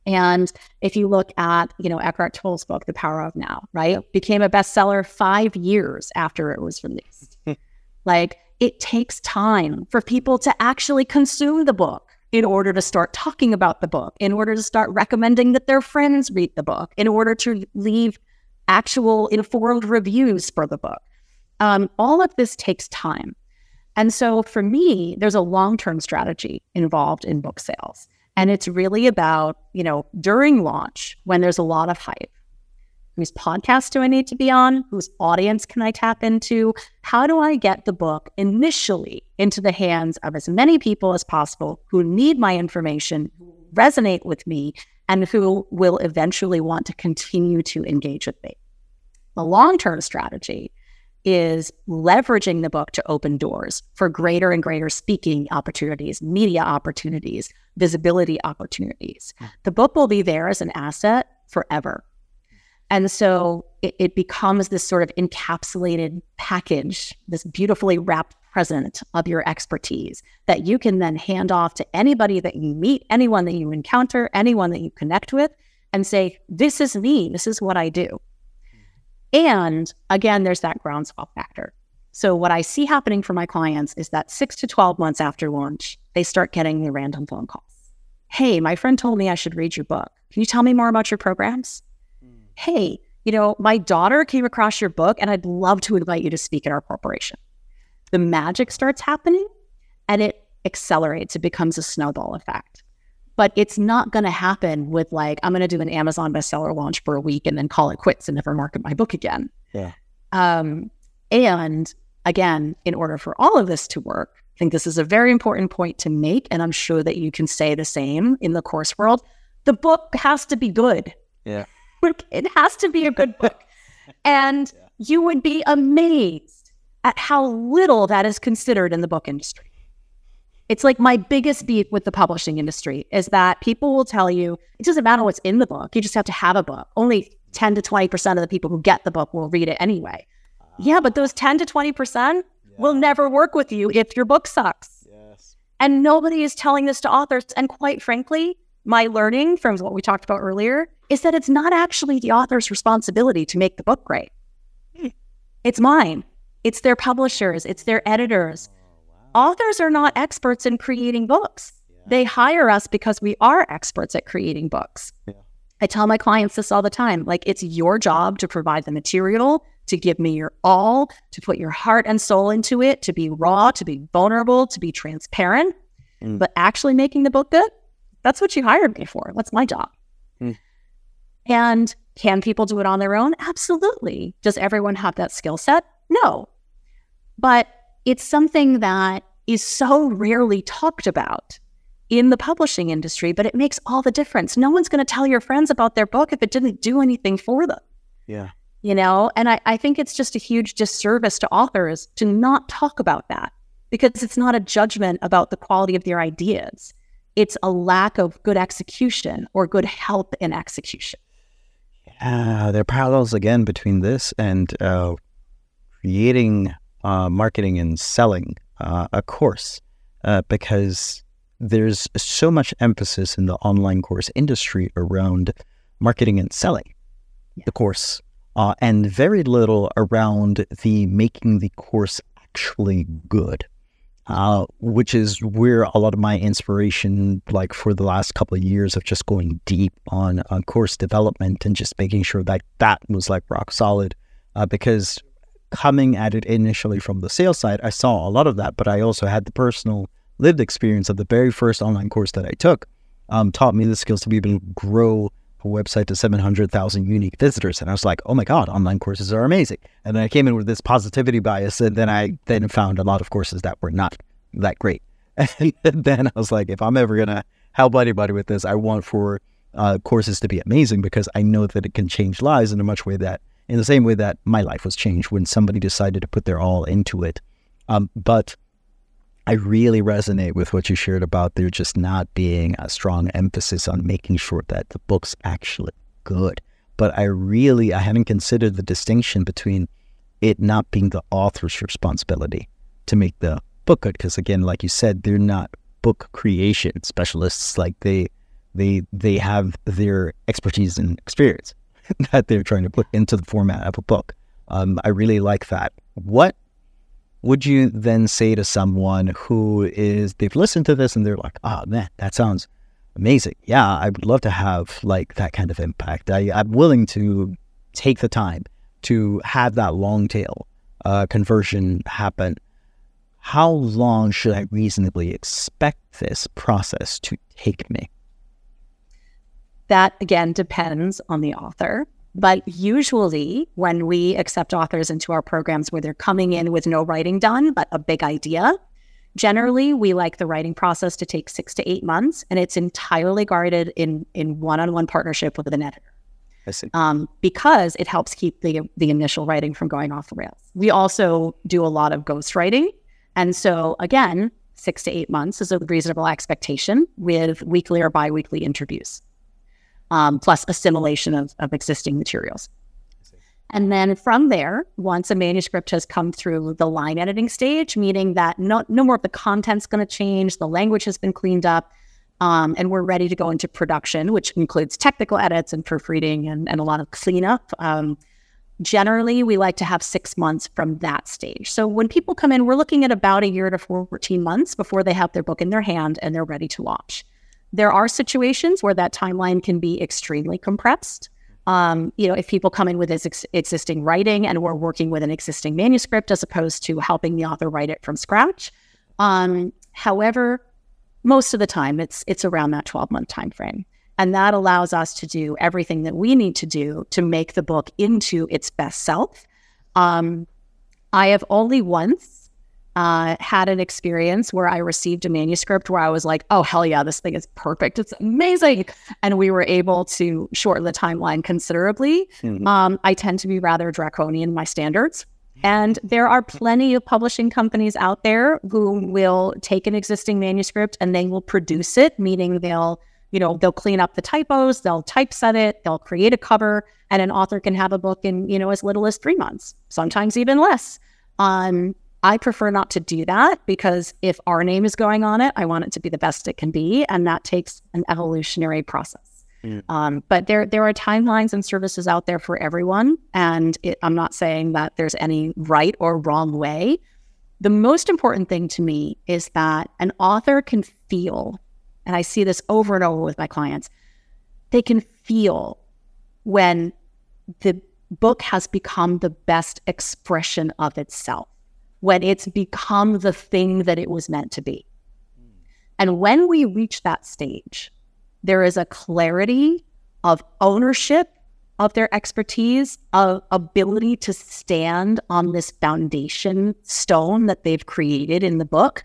[0.04, 4.00] And if you look at, you know, Eckhart Tolle's book, The Power of Now, right?
[4.12, 7.38] Became a bestseller five years after it was released.
[8.04, 13.12] Like it takes time for people to actually consume the book, in order to start
[13.12, 16.92] talking about the book, in order to start recommending that their friends read the book,
[16.96, 18.18] in order to leave
[18.68, 21.00] actual informed reviews for the book.
[21.60, 23.34] Um, all of this takes time.
[23.96, 28.08] And so for me, there's a long term strategy involved in book sales.
[28.36, 32.30] And it's really about, you know, during launch, when there's a lot of hype,
[33.18, 34.84] whose podcast do I need to be on?
[34.92, 36.72] Whose audience can I tap into?
[37.02, 41.24] How do I get the book initially into the hands of as many people as
[41.24, 43.28] possible who need my information,
[43.74, 44.72] resonate with me,
[45.08, 48.56] and who will eventually want to continue to engage with me?
[49.34, 50.70] The long term strategy
[51.24, 57.52] is leveraging the book to open doors for greater and greater speaking opportunities, media opportunities,
[57.76, 59.34] visibility opportunities.
[59.38, 59.46] Hmm.
[59.64, 62.04] The book will be there as an asset forever.
[62.90, 69.28] And so it, it, becomes this sort of encapsulated package, this beautifully wrapped present of
[69.28, 73.54] your expertise that you can then hand off to anybody that you meet, anyone that
[73.54, 75.50] you encounter, anyone that you connect with,
[75.92, 77.28] and say, This is me.
[77.30, 78.20] This is what I do.
[79.32, 81.72] And again, there's that groundswell factor.
[82.12, 85.50] So, what I see happening for my clients is that six to 12 months after
[85.50, 87.64] launch, they start getting the random phone calls.
[88.28, 90.10] Hey, my friend told me I should read your book.
[90.32, 91.82] Can you tell me more about your programs?
[92.58, 96.30] Hey, you know, my daughter came across your book and I'd love to invite you
[96.30, 97.38] to speak at our corporation.
[98.10, 99.46] The magic starts happening
[100.08, 101.36] and it accelerates.
[101.36, 102.82] It becomes a snowball effect.
[103.36, 106.74] But it's not going to happen with like i'm going to do an amazon bestseller
[106.74, 109.50] launch for a week and then call it quits and never market my book again.
[109.72, 109.92] Yeah.
[110.32, 110.90] Um,
[111.30, 111.94] and
[112.24, 115.30] again in order for all of this to work i think this is a very
[115.30, 118.62] important point to make and i'm sure that you can say the same in the
[118.62, 119.22] course world.
[119.64, 121.14] The book has to be good.
[121.44, 121.66] Yeah
[122.02, 123.62] it has to be a good book
[124.24, 124.88] and yeah.
[124.98, 126.72] you would be amazed
[127.04, 129.68] at how little that is considered in the book industry
[130.68, 134.58] it's like my biggest beef with the publishing industry is that people will tell you
[134.78, 135.96] it doesn't matter what's in the book.
[135.96, 136.88] You just have to have a book.
[136.96, 140.26] Only 10 to 20% of the people who get the book will read it anyway.
[140.60, 142.42] Uh, yeah, but those 10 to 20% yeah.
[142.76, 145.06] will never work with you if your book sucks.
[145.10, 145.56] Yes.
[145.80, 147.46] And nobody is telling this to authors.
[147.56, 148.58] And quite frankly,
[148.88, 152.70] my learning from what we talked about earlier is that it's not actually the author's
[152.70, 154.30] responsibility to make the book great.
[154.98, 155.08] Hmm.
[155.62, 156.24] It's mine.
[156.64, 158.68] It's their publishers, it's their editors,
[159.34, 161.72] authors are not experts in creating books.
[161.88, 161.96] Yeah.
[162.08, 165.12] They hire us because we are experts at creating books.
[165.26, 165.34] Yeah.
[165.80, 168.90] I tell my clients this all the time like, it's your job to provide the
[168.90, 173.12] material, to give me your all, to put your heart and soul into it, to
[173.12, 175.74] be raw, to be vulnerable, to be transparent.
[176.22, 176.38] Mm.
[176.38, 177.70] But actually making the book good,
[178.22, 179.30] that's what you hired me for.
[179.32, 179.90] What's my job.
[180.40, 180.56] Mm.
[181.46, 183.34] And can people do it on their own?
[183.38, 184.34] Absolutely.
[184.42, 185.84] Does everyone have that skill set?
[186.10, 186.48] No.
[187.38, 187.68] But
[188.04, 191.58] it's something that is so rarely talked about
[192.10, 194.56] in the publishing industry, but it makes all the difference.
[194.56, 197.36] No one's going to tell your friends about their book if it didn't do anything
[197.36, 197.78] for them.
[198.26, 198.50] Yeah.
[198.82, 202.68] You know, and I, I think it's just a huge disservice to authors to not
[202.68, 203.52] talk about that
[203.90, 206.94] because it's not a judgment about the quality of their ideas.
[207.38, 211.20] It's a lack of good execution or good help in execution.
[212.04, 215.14] Yeah, there are parallels again between this and uh,
[216.00, 216.74] creating
[217.04, 219.80] uh, marketing and selling uh, a course
[220.24, 221.22] uh, because
[221.60, 225.52] there's so much emphasis in the online course industry around
[226.00, 226.92] marketing and selling
[227.54, 227.62] yeah.
[227.66, 228.20] the course,
[228.56, 233.64] uh, and very little around the making the course actually good.
[234.28, 238.62] Uh, which is where a lot of my inspiration, like for the last couple of
[238.62, 243.00] years of just going deep on, on course development and just making sure that that
[243.08, 244.14] was like rock solid.
[244.54, 245.18] Uh, because
[245.70, 248.86] coming at it initially from the sales side, I saw a lot of that, but
[248.86, 252.52] I also had the personal lived experience of the very first online course that I
[252.52, 252.86] took,
[253.30, 255.30] um, taught me the skills to be able to grow
[255.64, 257.80] website to 700,000 unique visitors.
[257.80, 259.78] And I was like, oh my God, online courses are amazing.
[260.04, 263.20] And I came in with this positivity bias, and then I then found a lot
[263.20, 264.16] of courses that were not
[264.54, 265.02] that great.
[265.84, 268.74] And then I was like, if I'm ever going to help anybody with this, I
[268.74, 269.40] want for
[269.74, 272.84] uh, courses to be amazing because I know that it can change lives in a
[272.84, 276.22] much way that in the same way that my life was changed when somebody decided
[276.22, 277.40] to put their all into it.
[277.88, 278.56] Um, but
[279.48, 283.88] I really resonate with what you shared about there just not being a strong emphasis
[283.88, 285.94] on making sure that the book's actually
[286.24, 286.60] good.
[286.98, 289.88] But I really I haven't considered the distinction between
[290.42, 292.68] it not being the author's responsibility
[293.06, 294.18] to make the book good.
[294.18, 295.70] Because again, like you said, they're not
[296.02, 297.78] book creation specialists.
[297.78, 298.28] Like they
[298.74, 301.74] they they have their expertise and experience.
[302.32, 304.34] that they're trying to put into the format of a book.
[304.68, 305.94] Um, I really like that.
[306.16, 306.54] What
[307.42, 311.58] would you then say to someone who is they've listened to this and they're like,
[311.64, 312.66] oh man, that sounds
[313.16, 313.54] amazing.
[313.64, 316.30] Yeah, I would love to have like that kind of impact.
[316.30, 317.56] I, I'm willing to
[317.92, 318.64] take the time
[319.02, 320.66] to have that long tail
[321.04, 322.56] uh, conversion happen.
[323.38, 328.10] How long should I reasonably expect this process to take me?
[329.86, 332.06] That again depends on the author.
[332.34, 337.02] But usually, when we accept authors into our programs where they're coming in with no
[337.02, 338.74] writing done, but a big idea,
[339.36, 343.44] generally we like the writing process to take six to eight months, and it's entirely
[343.44, 346.12] guarded in in one on one partnership with an editor.
[346.66, 350.58] I Um, because it helps keep the the initial writing from going off the rails.
[350.74, 352.88] We also do a lot of ghostwriting,
[353.36, 358.60] and so again, six to eight months is a reasonable expectation with weekly or biweekly
[358.60, 359.22] interviews
[360.10, 362.68] um, plus assimilation of, of existing materials.
[363.70, 368.34] And then from there, once a manuscript has come through the line editing stage, meaning
[368.34, 371.66] that no, no more of the content's going to change, the language has been cleaned
[371.66, 371.92] up,
[372.40, 376.68] um, and we're ready to go into production, which includes technical edits and proofreading and,
[376.68, 377.72] and a lot of cleanup.
[377.78, 378.16] Um,
[378.80, 381.70] generally, we like to have six months from that stage.
[381.70, 385.02] So when people come in, we're looking at about a year to 14 months before
[385.02, 387.26] they have their book in their hand and they're ready to launch.
[387.72, 391.30] There are situations where that timeline can be extremely compressed.
[391.66, 395.22] Um, you know, if people come in with ex- existing writing and we're working with
[395.22, 398.72] an existing manuscript as opposed to helping the author write it from scratch.
[399.18, 400.64] Um, however,
[401.24, 403.84] most of the time it's it's around that 12 month time frame.
[404.16, 407.62] And that allows us to do everything that we need to do to make the
[407.62, 409.44] book into its best self.
[409.94, 410.46] Um,
[411.12, 412.37] I have only once
[412.98, 416.84] uh, had an experience where I received a manuscript where I was like, oh, hell
[416.84, 417.96] yeah, this thing is perfect.
[418.00, 418.86] It's amazing.
[419.22, 422.28] And we were able to shorten the timeline considerably.
[422.42, 422.66] Mm-hmm.
[422.66, 425.26] Um, I tend to be rather draconian in my standards.
[425.62, 430.96] And there are plenty of publishing companies out there who will take an existing manuscript
[431.00, 435.04] and they will produce it, meaning they'll, you know, they'll clean up the typos, they'll
[435.04, 438.58] typeset it, they'll create a cover, and an author can have a book in, you
[438.58, 440.98] know, as little as three months, sometimes even less.
[441.38, 445.52] Um, I prefer not to do that because if our name is going on it,
[445.56, 448.82] I want it to be the best it can be, and that takes an evolutionary
[448.82, 449.44] process.
[449.62, 449.82] Mm.
[449.88, 454.14] Um, but there, there are timelines and services out there for everyone, and it, I'm
[454.14, 456.98] not saying that there's any right or wrong way.
[457.60, 461.60] The most important thing to me is that an author can feel,
[462.04, 463.90] and I see this over and over with my clients,
[464.70, 465.78] they can feel
[466.42, 466.92] when
[467.60, 471.48] the book has become the best expression of itself
[472.00, 474.84] when it's become the thing that it was meant to be.
[475.98, 477.92] And when we reach that stage,
[478.44, 479.84] there is a clarity
[480.22, 481.28] of ownership
[481.78, 488.58] of their expertise, of ability to stand on this foundation stone that they've created in
[488.58, 489.04] the book,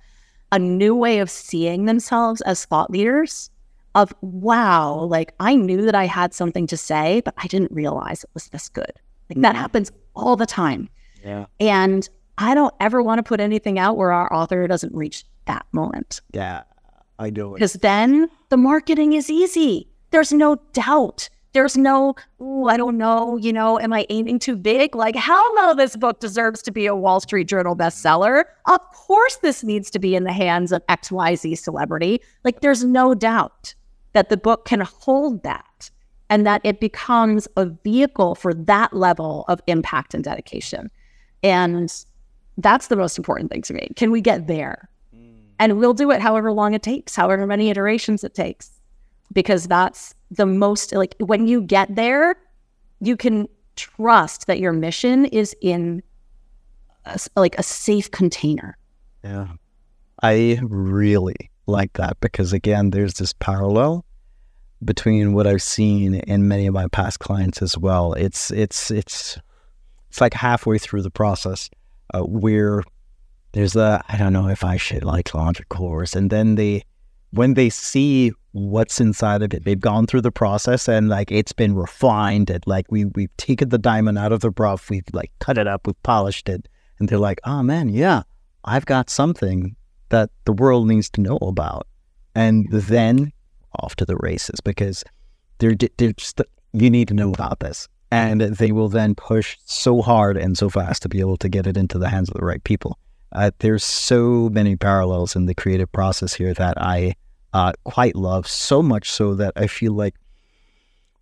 [0.52, 3.50] a new way of seeing themselves as thought leaders.
[3.96, 8.24] Of wow, like I knew that I had something to say, but I didn't realize
[8.24, 8.92] it was this good.
[9.30, 9.62] Like that mm-hmm.
[9.62, 10.90] happens all the time.
[11.24, 11.46] Yeah.
[11.60, 15.66] And I don't ever want to put anything out where our author doesn't reach that
[15.72, 16.22] moment.
[16.32, 16.64] Yeah,
[17.20, 17.54] I know.
[17.54, 19.88] Because then the marketing is easy.
[20.12, 21.30] There's no doubt.
[21.54, 22.16] There's no,
[22.68, 24.96] I don't know, you know, am I aiming too big?
[24.96, 28.46] Like, hell no, this book deserves to be a Wall Street Journal bestseller.
[28.66, 32.22] Of course, this needs to be in the hands of XYZ celebrity.
[32.44, 33.76] Like, there's no doubt
[34.14, 35.92] that the book can hold that
[36.32, 40.90] and that it becomes a vehicle for that level of impact and dedication.
[41.44, 41.94] And
[42.58, 43.90] that's the most important thing to me.
[43.96, 44.90] Can we get there?
[45.16, 45.36] Mm.
[45.60, 48.72] And we'll do it however long it takes, however many iterations it takes,
[49.32, 52.36] because that's the most like when you get there,
[53.00, 56.04] you can trust that your mission is in
[57.06, 58.78] a, like a safe container.
[59.24, 59.48] Yeah.
[60.22, 64.06] I really like that because again, there's this parallel
[64.84, 68.14] between what I've seen in many of my past clients as well.
[68.14, 69.38] It's it's it's
[70.10, 71.70] it's like halfway through the process
[72.14, 72.84] uh, where
[73.54, 76.84] there's a I don't know if I should like launch a course, and then they
[77.32, 81.52] when they see what's inside of it, they've gone through the process and like it's
[81.52, 82.50] been refined.
[82.50, 85.68] And like we we've taken the diamond out of the rough, we've like cut it
[85.68, 86.68] up, we've polished it,
[87.00, 88.24] and they're like, oh man, yeah,
[88.66, 89.76] I've got something
[90.10, 91.88] that the world needs to know about,
[92.36, 93.32] and then
[93.80, 95.04] off to the races because
[95.58, 96.42] they're they're just
[96.74, 100.70] you need to know about this and they will then push so hard and so
[100.70, 103.00] fast to be able to get it into the hands of the right people.
[103.32, 107.16] Uh, there's so many parallels in the creative process here that I
[107.54, 110.14] uh, quite love, so much so that I feel like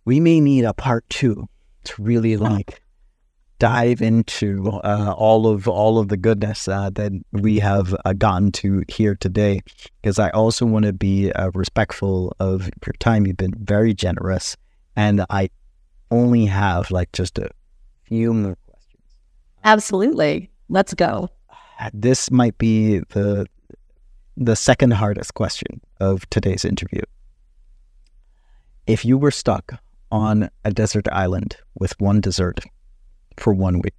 [0.04, 1.48] we may need a part two
[1.84, 2.82] to really like
[3.58, 8.52] dive into uh, all of all of the goodness uh, that we have uh, gotten
[8.52, 9.62] to here today,
[10.02, 13.26] because I also want to be uh, respectful of your time.
[13.26, 14.58] You've been very generous,
[14.94, 15.48] and I
[16.12, 17.50] only have like just a
[18.04, 19.02] few more questions.
[19.64, 21.28] Absolutely, let's go.
[21.92, 23.46] This might be the
[24.36, 27.02] the second hardest question of today's interview.
[28.86, 29.74] If you were stuck
[30.10, 32.60] on a desert island with one dessert
[33.36, 33.94] for one week,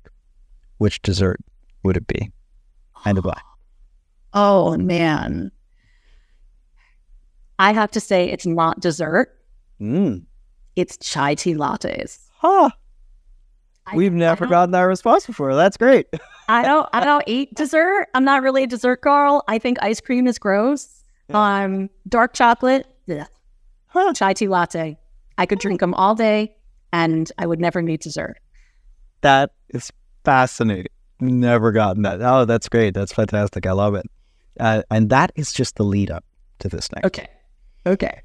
[0.78, 1.40] which dessert
[1.84, 2.32] would it be
[3.06, 3.40] and why?
[4.36, 5.52] Oh, man.
[7.60, 9.30] I have to say, it's not dessert.
[9.80, 10.26] Mm.
[10.76, 12.20] It's chai tea lattes.
[12.38, 12.70] Huh.
[13.86, 15.56] I- We've never gotten that response before.
[15.56, 16.08] That's great.
[16.50, 16.88] I don't.
[16.94, 18.08] I don't eat dessert.
[18.14, 19.44] I'm not really a dessert girl.
[19.48, 21.04] I think ice cream is gross.
[21.34, 22.86] Um, dark chocolate.
[23.10, 23.26] ugh.
[23.88, 24.14] Huh.
[24.14, 24.98] Chai tea latte.
[25.38, 26.56] I could drink them all day,
[26.92, 28.38] and I would never need dessert.
[29.22, 29.92] That is
[30.26, 30.92] fascinating.
[31.20, 32.22] Never gotten that.
[32.22, 32.94] Oh, that's great.
[32.94, 33.66] That's fantastic.
[33.66, 34.06] I love it.
[34.60, 36.24] Uh, and that is just the lead up
[36.60, 37.28] to this next, Okay.
[37.88, 38.22] Okay.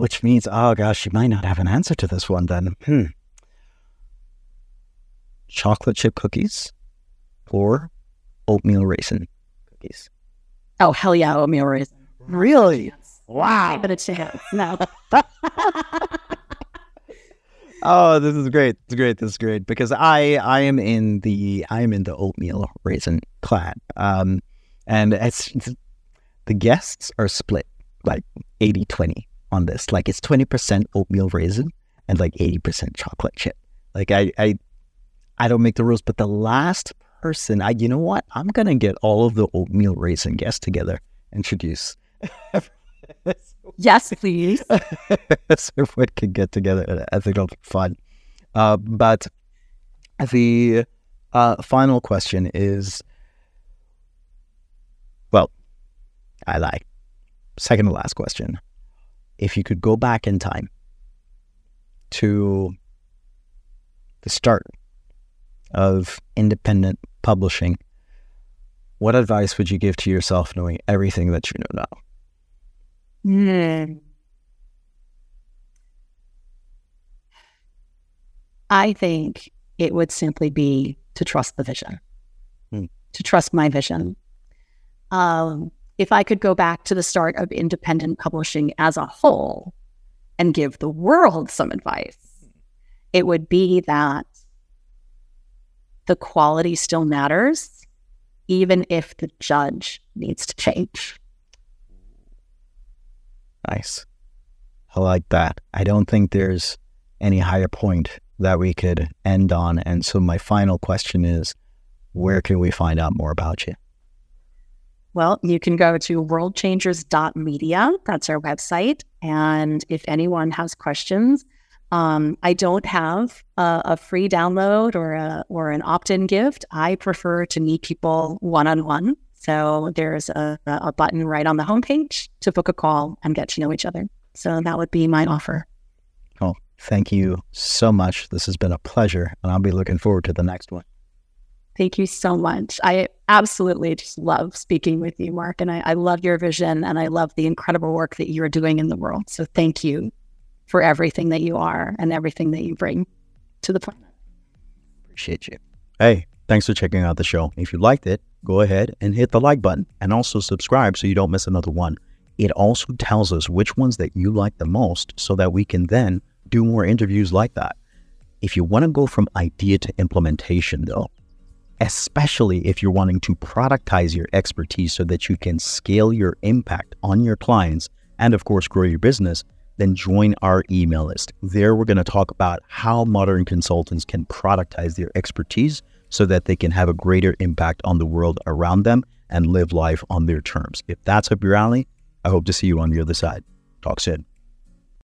[0.00, 2.74] Which means, oh gosh, you might not have an answer to this one then.
[2.84, 3.04] Hmm.
[5.48, 6.72] Chocolate chip cookies
[7.50, 7.90] or
[8.48, 9.26] oatmeal raisin
[9.66, 10.08] cookies?
[10.78, 11.96] Oh hell yeah, oatmeal raisin.
[12.20, 12.92] Really?
[13.26, 13.76] Wow.
[13.76, 14.40] Give it a chance.
[14.52, 14.78] No.
[17.82, 18.76] Oh, this is great.
[18.88, 19.16] This is great.
[19.18, 23.20] This is great because I I am in the I am in the oatmeal raisin
[23.40, 23.72] clan.
[23.96, 24.40] Um,
[24.86, 25.74] and it's, it's-
[26.44, 27.66] the guests are split
[28.04, 28.22] like
[28.60, 29.92] 80-20 on this.
[29.92, 31.70] Like it's twenty percent oatmeal raisin
[32.08, 33.56] and like eighty percent chocolate chip.
[33.94, 34.58] Like I I
[35.38, 36.92] I don't make the rules, but the last
[37.22, 38.24] person, I you know what?
[38.32, 41.00] I'm gonna get all of the oatmeal raisin guests together,
[41.32, 41.96] introduce.
[43.76, 44.62] yes, please.
[45.56, 47.06] so everyone can get together.
[47.12, 47.96] I think it'll be fun.
[48.54, 49.26] Uh, but
[50.30, 50.84] the
[51.32, 53.02] uh, final question is
[55.32, 55.50] well,
[56.46, 56.86] I like
[57.58, 58.58] second to last question.
[59.40, 60.68] If you could go back in time
[62.10, 62.74] to
[64.20, 64.66] the start
[65.72, 67.78] of independent publishing,
[68.98, 71.84] what advice would you give to yourself knowing everything that you know
[73.24, 73.86] now?
[73.86, 73.94] Hmm.
[78.68, 81.98] I think it would simply be to trust the vision,
[82.70, 82.84] Hmm.
[83.14, 84.16] to trust my vision.
[85.10, 89.74] Um, if I could go back to the start of independent publishing as a whole
[90.38, 92.16] and give the world some advice,
[93.12, 94.24] it would be that
[96.06, 97.86] the quality still matters,
[98.48, 101.20] even if the judge needs to change.
[103.68, 104.06] Nice.
[104.96, 105.60] I like that.
[105.74, 106.78] I don't think there's
[107.20, 109.80] any higher point that we could end on.
[109.80, 111.54] And so my final question is
[112.12, 113.74] where can we find out more about you?
[115.12, 117.92] Well, you can go to worldchangers.media.
[118.04, 119.02] That's our website.
[119.22, 121.44] And if anyone has questions,
[121.92, 126.64] um, I don't have a, a free download or a, or an opt-in gift.
[126.70, 129.16] I prefer to meet people one-on-one.
[129.34, 133.48] So there's a, a button right on the homepage to book a call and get
[133.48, 134.06] to know each other.
[134.34, 135.66] So that would be my offer.
[136.40, 138.28] Oh, thank you so much.
[138.28, 140.84] This has been a pleasure, and I'll be looking forward to the next one.
[141.76, 142.80] Thank you so much.
[142.82, 145.60] I absolutely just love speaking with you, Mark.
[145.60, 148.78] And I, I love your vision and I love the incredible work that you're doing
[148.78, 149.30] in the world.
[149.30, 150.12] So thank you
[150.66, 153.06] for everything that you are and everything that you bring
[153.62, 154.02] to the planet.
[155.04, 155.58] Appreciate you.
[155.98, 157.52] Hey, thanks for checking out the show.
[157.56, 161.06] If you liked it, go ahead and hit the like button and also subscribe so
[161.06, 161.96] you don't miss another one.
[162.38, 165.86] It also tells us which ones that you like the most so that we can
[165.86, 167.76] then do more interviews like that.
[168.40, 171.08] If you want to go from idea to implementation, though,
[171.80, 176.94] especially if you're wanting to productize your expertise so that you can scale your impact
[177.02, 179.44] on your clients and, of course, grow your business,
[179.78, 181.32] then join our email list.
[181.42, 186.44] There, we're going to talk about how modern consultants can productize their expertise so that
[186.44, 190.26] they can have a greater impact on the world around them and live life on
[190.26, 190.82] their terms.
[190.86, 191.88] If that's up your alley,
[192.24, 193.42] I hope to see you on the other side.
[193.80, 194.29] Talk soon.